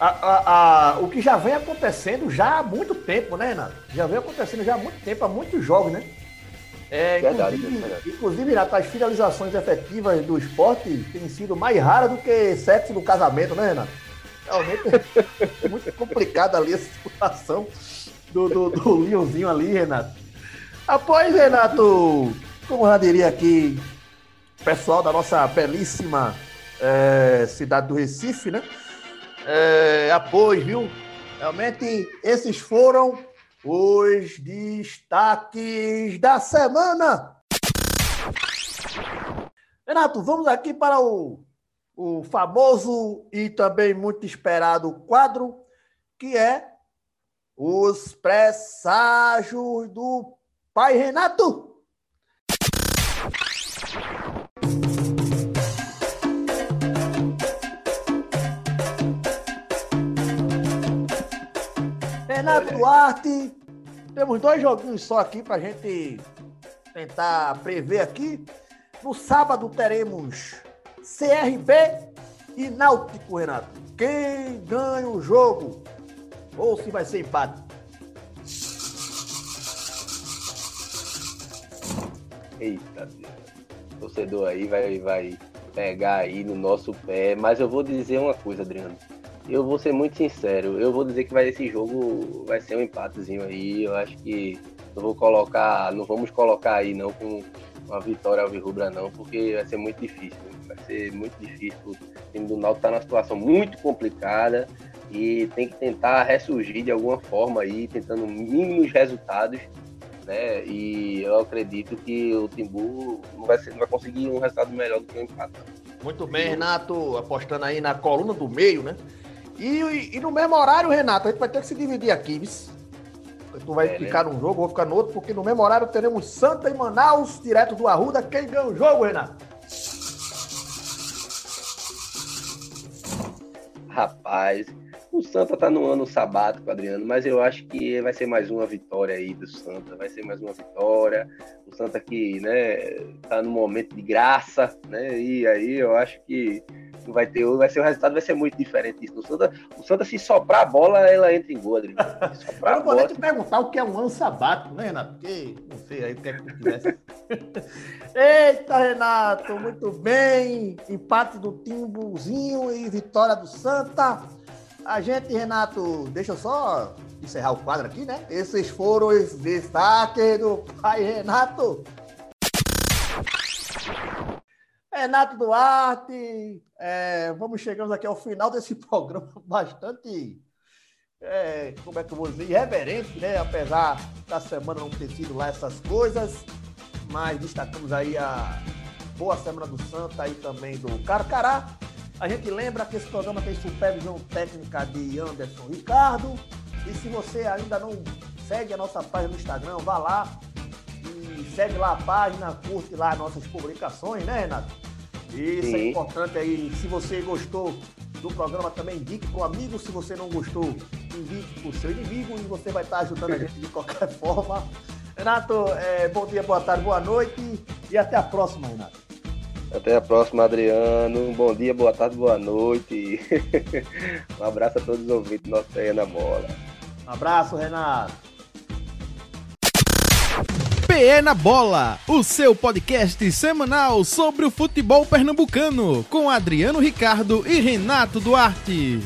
A- 0.00 0.08
a- 0.08 0.90
a- 0.96 0.98
o 0.98 1.08
que 1.08 1.20
já 1.22 1.36
vem 1.36 1.54
acontecendo 1.54 2.28
já 2.28 2.58
há 2.58 2.62
muito 2.64 2.96
tempo, 2.96 3.36
né, 3.36 3.48
Renato? 3.50 3.74
Já 3.94 4.08
vem 4.08 4.18
acontecendo 4.18 4.64
já 4.64 4.74
há 4.74 4.78
muito 4.78 5.00
tempo, 5.04 5.24
há 5.24 5.28
muitos 5.28 5.64
jogos, 5.64 5.92
né? 5.92 6.02
É, 6.96 7.18
Verdade, 7.18 7.56
inclusive, 7.56 7.80
verdade. 7.80 8.08
inclusive, 8.08 8.50
Renato, 8.50 8.76
as 8.76 8.86
finalizações 8.86 9.52
efetivas 9.52 10.24
do 10.24 10.38
esporte 10.38 11.04
têm 11.12 11.28
sido 11.28 11.56
mais 11.56 11.76
raras 11.82 12.08
do 12.12 12.18
que 12.18 12.54
sexo 12.54 12.92
no 12.92 13.02
casamento, 13.02 13.52
né, 13.56 13.66
Renato? 13.70 13.90
Realmente 14.44 14.82
é 15.64 15.68
muito 15.68 15.92
complicada 15.94 16.56
ali 16.56 16.72
a 16.72 16.78
situação 16.78 17.66
do, 18.30 18.48
do, 18.48 18.70
do 18.70 18.98
Leãozinho 19.00 19.48
ali, 19.48 19.72
Renato. 19.72 20.10
Após, 20.86 21.34
Renato, 21.34 22.32
como 22.68 22.86
já 22.86 22.96
diria 22.96 23.26
aqui, 23.26 23.76
pessoal 24.64 25.02
da 25.02 25.12
nossa 25.12 25.44
belíssima 25.48 26.32
eh, 26.80 27.44
cidade 27.48 27.88
do 27.88 27.94
Recife, 27.94 28.52
né? 28.52 28.62
É, 29.46 30.10
após, 30.12 30.62
viu? 30.62 30.88
Realmente, 31.40 32.06
esses 32.22 32.58
foram 32.58 33.18
os 33.64 34.38
destaques 34.38 36.18
da 36.18 36.38
semana. 36.38 37.36
Renato, 39.86 40.22
vamos 40.22 40.46
aqui 40.46 40.74
para 40.74 41.00
o, 41.00 41.44
o 41.96 42.22
famoso 42.24 43.26
e 43.32 43.48
também 43.48 43.94
muito 43.94 44.26
esperado 44.26 45.00
quadro, 45.06 45.64
que 46.18 46.36
é 46.36 46.70
os 47.56 48.12
presságios 48.14 49.88
do 49.88 50.36
Pai 50.72 50.96
Renato. 50.96 51.73
Renato 62.54 62.78
Duarte, 62.78 63.52
temos 64.14 64.40
dois 64.40 64.62
joguinhos 64.62 65.02
só 65.02 65.18
aqui 65.18 65.42
pra 65.42 65.58
gente 65.58 66.20
tentar 66.92 67.58
prever 67.64 68.00
aqui. 68.00 68.44
No 69.02 69.12
sábado 69.12 69.68
teremos 69.68 70.54
CRB 70.98 71.72
e 72.56 72.70
Náutico, 72.70 73.38
Renato. 73.38 73.68
Quem 73.98 74.60
ganha 74.66 75.08
o 75.08 75.20
jogo? 75.20 75.82
Ou 76.56 76.76
se 76.76 76.92
vai 76.92 77.04
ser 77.04 77.22
empate? 77.22 77.60
Eita, 82.60 83.06
Deus. 83.06 83.32
O 83.94 83.96
torcedor 83.98 84.46
aí 84.46 84.68
vai, 84.68 85.00
vai 85.00 85.38
pegar 85.74 86.18
aí 86.18 86.44
no 86.44 86.54
nosso 86.54 86.94
pé, 86.94 87.34
mas 87.34 87.58
eu 87.58 87.68
vou 87.68 87.82
dizer 87.82 88.18
uma 88.18 88.32
coisa, 88.34 88.62
Adriano. 88.62 88.96
Eu 89.48 89.62
vou 89.62 89.78
ser 89.78 89.92
muito 89.92 90.16
sincero, 90.16 90.80
eu 90.80 90.90
vou 90.90 91.04
dizer 91.04 91.24
que 91.24 91.34
vai 91.34 91.48
esse 91.48 91.68
jogo 91.68 92.44
vai 92.46 92.60
ser 92.60 92.76
um 92.76 92.82
empatezinho 92.82 93.42
aí. 93.44 93.84
Eu 93.84 93.94
acho 93.94 94.16
que 94.18 94.58
não 94.96 95.02
vou 95.02 95.14
colocar, 95.14 95.92
não 95.92 96.04
vamos 96.04 96.30
colocar 96.30 96.76
aí 96.76 96.94
não 96.94 97.12
com 97.12 97.42
uma 97.86 98.00
vitória 98.00 98.42
alvirrubra 98.42 98.90
não, 98.90 99.10
porque 99.10 99.54
vai 99.54 99.66
ser 99.66 99.76
muito 99.76 100.00
difícil. 100.00 100.38
Vai 100.66 100.78
ser 100.86 101.12
muito 101.12 101.36
difícil. 101.38 101.78
O 101.86 102.32
time 102.32 102.46
do 102.46 102.56
Náutico 102.56 102.82
tá 102.82 102.90
numa 102.90 103.02
situação 103.02 103.36
muito 103.36 103.76
complicada 103.78 104.66
e 105.10 105.46
tem 105.54 105.68
que 105.68 105.76
tentar 105.76 106.22
ressurgir 106.22 106.82
de 106.82 106.90
alguma 106.90 107.20
forma 107.20 107.60
aí, 107.60 107.86
tentando 107.86 108.26
mínimos 108.26 108.90
resultados 108.92 109.60
né? 110.26 110.64
E 110.64 111.22
eu 111.22 111.40
acredito 111.40 111.96
que 111.96 112.34
o 112.34 112.48
Timbu 112.48 113.20
não 113.36 113.44
vai, 113.44 113.58
ser, 113.58 113.70
não 113.70 113.78
vai 113.78 113.88
conseguir 113.88 114.28
um 114.28 114.38
resultado 114.38 114.72
melhor 114.72 115.00
do 115.00 115.06
que 115.06 115.18
o 115.18 115.22
empate. 115.22 115.52
Muito 116.02 116.26
bem, 116.26 116.48
Renato, 116.48 117.16
apostando 117.16 117.64
aí 117.64 117.80
na 117.80 117.94
coluna 117.94 118.34
do 118.34 118.48
meio, 118.48 118.82
né? 118.82 118.96
E, 119.58 120.16
e- 120.16 120.20
no 120.20 120.30
mesmo 120.30 120.54
horário, 120.56 120.90
Renato, 120.90 121.28
a 121.28 121.30
gente 121.30 121.40
vai 121.40 121.48
ter 121.48 121.60
que 121.60 121.66
se 121.66 121.74
dividir 121.74 122.10
aqui, 122.10 122.38
viu? 122.38 122.50
Tu 123.64 123.72
vai 123.72 123.86
É, 123.86 123.98
ficar 123.98 124.24
num 124.24 124.32
jogo, 124.32 124.48
eu 124.48 124.54
vou 124.54 124.68
ficar 124.68 124.84
no 124.84 124.96
outro, 124.96 125.12
porque 125.12 125.32
no 125.32 125.44
mesmo 125.44 125.62
horário 125.62 125.86
teremos 125.86 126.26
Santa 126.28 126.68
e 126.68 126.74
Manaus, 126.74 127.40
direto 127.40 127.76
do 127.76 127.86
Arruda. 127.86 128.20
Quem 128.20 128.46
ganha 128.46 128.66
o 128.66 128.76
jogo, 128.76 129.04
Renato? 129.04 129.36
Rapaz, 133.88 134.66
o 135.12 135.22
Santa 135.22 135.56
tá 135.56 135.70
no 135.70 135.86
ano 135.86 136.06
sabático, 136.06 136.68
Adriano, 136.70 137.06
mas 137.06 137.24
eu 137.24 137.40
acho 137.40 137.64
que 137.66 138.00
vai 138.00 138.12
ser 138.12 138.26
mais 138.26 138.50
uma 138.50 138.66
vitória 138.66 139.14
aí 139.14 139.32
do 139.32 139.46
Santa. 139.46 139.94
Vai 139.96 140.08
ser 140.08 140.24
mais 140.24 140.40
uma 140.40 140.52
vitória. 140.52 141.28
O 141.66 141.74
Santa 141.76 142.00
que, 142.00 142.40
né, 142.40 142.76
tá 143.28 143.40
no 143.42 143.50
momento 143.50 143.94
de 143.94 144.02
graça, 144.02 144.76
né? 144.88 145.16
E 145.16 145.46
aí 145.46 145.74
eu 145.78 145.96
acho 145.96 146.20
que 146.26 146.62
não 147.06 147.14
vai 147.14 147.26
ter, 147.26 147.44
vai 147.56 147.68
ser 147.68 147.80
o 147.80 147.82
resultado 147.82 148.12
vai 148.12 148.22
ser 148.22 148.34
muito 148.34 148.56
diferente 148.56 149.00
disso. 149.00 149.18
O 149.18 149.26
Santa, 149.26 149.52
o 149.76 149.82
Santa 149.82 150.04
se 150.04 150.18
soprar 150.18 150.62
a 150.62 150.64
bola, 150.66 151.00
ela 151.00 151.32
entra 151.32 151.52
em 151.52 151.60
gol, 151.60 151.76
Adriano. 151.76 151.98
Soprar 152.34 152.78
Eu 152.78 152.84
vou 152.84 152.94
bola, 152.94 153.08
te 153.08 153.14
perguntar 153.14 153.58
o 153.60 153.70
que 153.70 153.78
é 153.78 153.84
um 153.84 153.98
ano 153.98 154.10
sabático, 154.10 154.74
né, 154.74 154.86
Renato? 154.86 155.12
Porque 155.14 155.54
não 155.68 155.78
sei 155.78 156.04
aí 156.04 156.12
o 156.12 156.16
que 156.16 156.28
é 156.28 156.32
que 156.32 156.56
tivesse. 156.56 156.98
Eita, 158.14 158.78
Renato, 158.78 159.58
muito 159.58 159.92
bem. 159.92 160.76
Empate 160.88 161.38
do 161.38 161.52
Timbuzinho 161.64 162.72
e 162.72 162.88
vitória 162.88 163.34
do 163.36 163.46
Santa. 163.46 164.22
A 164.84 165.00
gente, 165.00 165.32
Renato, 165.32 166.04
deixa 166.10 166.32
eu 166.32 166.36
só 166.36 166.94
encerrar 167.22 167.52
o 167.52 167.56
quadro 167.56 167.86
aqui, 167.86 168.04
né? 168.04 168.24
Esses 168.28 168.68
foram 168.68 169.08
os 169.08 169.34
destaques 169.34 170.38
do 170.38 170.58
pai 170.80 171.02
Renato. 171.02 171.82
Renato 175.04 175.36
Duarte, 175.36 176.62
é, 176.80 177.30
vamos 177.34 177.60
chegando 177.60 177.92
aqui 177.92 178.06
ao 178.06 178.16
final 178.16 178.50
desse 178.50 178.74
programa 178.88 179.30
bastante 179.44 180.40
é, 181.20 181.74
como 181.84 181.98
é 181.98 182.04
que 182.04 182.10
eu 182.10 182.16
vou 182.16 182.26
dizer, 182.26 182.44
irreverente, 182.44 183.18
né? 183.18 183.36
Apesar 183.36 184.00
da 184.26 184.40
semana 184.40 184.80
não 184.80 184.88
ter 184.88 185.10
sido 185.10 185.36
lá 185.36 185.48
essas 185.48 185.78
coisas, 185.80 186.42
mas 187.10 187.38
destacamos 187.38 187.92
aí 187.92 188.16
a 188.16 188.62
boa 189.18 189.36
semana 189.36 189.66
do 189.66 189.80
Santa 189.82 190.26
e 190.26 190.34
também 190.36 190.78
do 190.78 190.98
Carcará. 191.04 191.68
A 192.18 192.26
gente 192.26 192.50
lembra 192.50 192.86
que 192.86 192.96
esse 192.96 193.06
programa 193.06 193.42
tem 193.42 193.54
supervisão 193.56 194.18
técnica 194.30 194.86
de 194.86 195.18
Anderson 195.18 195.66
Ricardo. 195.66 196.34
E 196.86 196.94
se 196.94 197.10
você 197.10 197.46
ainda 197.46 197.78
não 197.78 197.90
segue 198.48 198.72
a 198.72 198.76
nossa 198.78 199.02
página 199.02 199.32
no 199.34 199.38
Instagram, 199.38 199.76
vá 199.78 199.98
lá 199.98 200.40
e 201.04 201.44
segue 201.54 201.76
lá 201.76 201.92
a 201.92 201.96
página, 201.96 202.58
curte 202.66 202.96
lá 202.96 203.14
nossas 203.16 203.46
publicações, 203.46 204.24
né, 204.24 204.40
Renato? 204.40 204.93
Isso 205.34 205.68
é 205.68 205.78
Sim. 205.78 205.90
importante 205.90 206.38
aí. 206.38 206.72
Se 206.80 206.86
você 206.86 207.20
gostou 207.20 207.74
do 208.20 208.28
programa, 208.32 208.70
também 208.70 208.96
indique 208.96 209.26
para 209.26 209.40
o 209.40 209.44
amigo. 209.44 209.78
Se 209.78 209.90
você 209.90 210.16
não 210.16 210.28
gostou, 210.28 210.64
indique 210.64 211.60
para 211.60 211.68
o 211.68 211.72
seu 211.74 211.90
inimigo 211.90 212.34
e 212.38 212.42
você 212.42 212.70
vai 212.70 212.82
estar 212.82 213.00
ajudando 213.00 213.32
a 213.32 213.38
gente 213.38 213.54
de 213.54 213.66
qualquer 213.68 214.08
forma. 214.18 214.62
Renato, 215.16 215.66
é, 215.78 216.08
bom 216.08 216.26
dia, 216.26 216.42
boa 216.42 216.60
tarde, 216.60 216.82
boa 216.82 217.00
noite 217.00 217.62
e 217.90 217.96
até 217.96 218.16
a 218.16 218.22
próxima, 218.22 218.66
Renato. 218.66 218.98
Até 219.72 219.96
a 219.96 220.00
próxima, 220.00 220.44
Adriano. 220.44 221.32
Bom 221.34 221.54
dia, 221.54 221.74
boa 221.74 221.92
tarde, 221.92 222.16
boa 222.16 222.38
noite. 222.38 223.20
um 224.40 224.44
abraço 224.44 224.78
a 224.78 224.80
todos 224.80 225.00
os 225.00 225.10
ouvintes 225.10 225.42
do 225.42 225.50
nosso 225.50 225.68
PE 225.72 225.92
na 225.92 226.06
bola. 226.06 226.46
Um 227.06 227.10
abraço, 227.10 227.56
Renato. 227.56 228.33
PE 230.94 231.22
na 231.22 231.34
Bola, 231.34 231.98
o 232.06 232.22
seu 232.22 232.54
podcast 232.54 233.32
semanal 233.32 234.04
sobre 234.04 234.44
o 234.44 234.50
futebol 234.50 235.04
pernambucano, 235.04 236.06
com 236.08 236.30
Adriano 236.30 236.78
Ricardo 236.78 237.44
e 237.48 237.60
Renato 237.60 238.20
Duarte. 238.20 239.02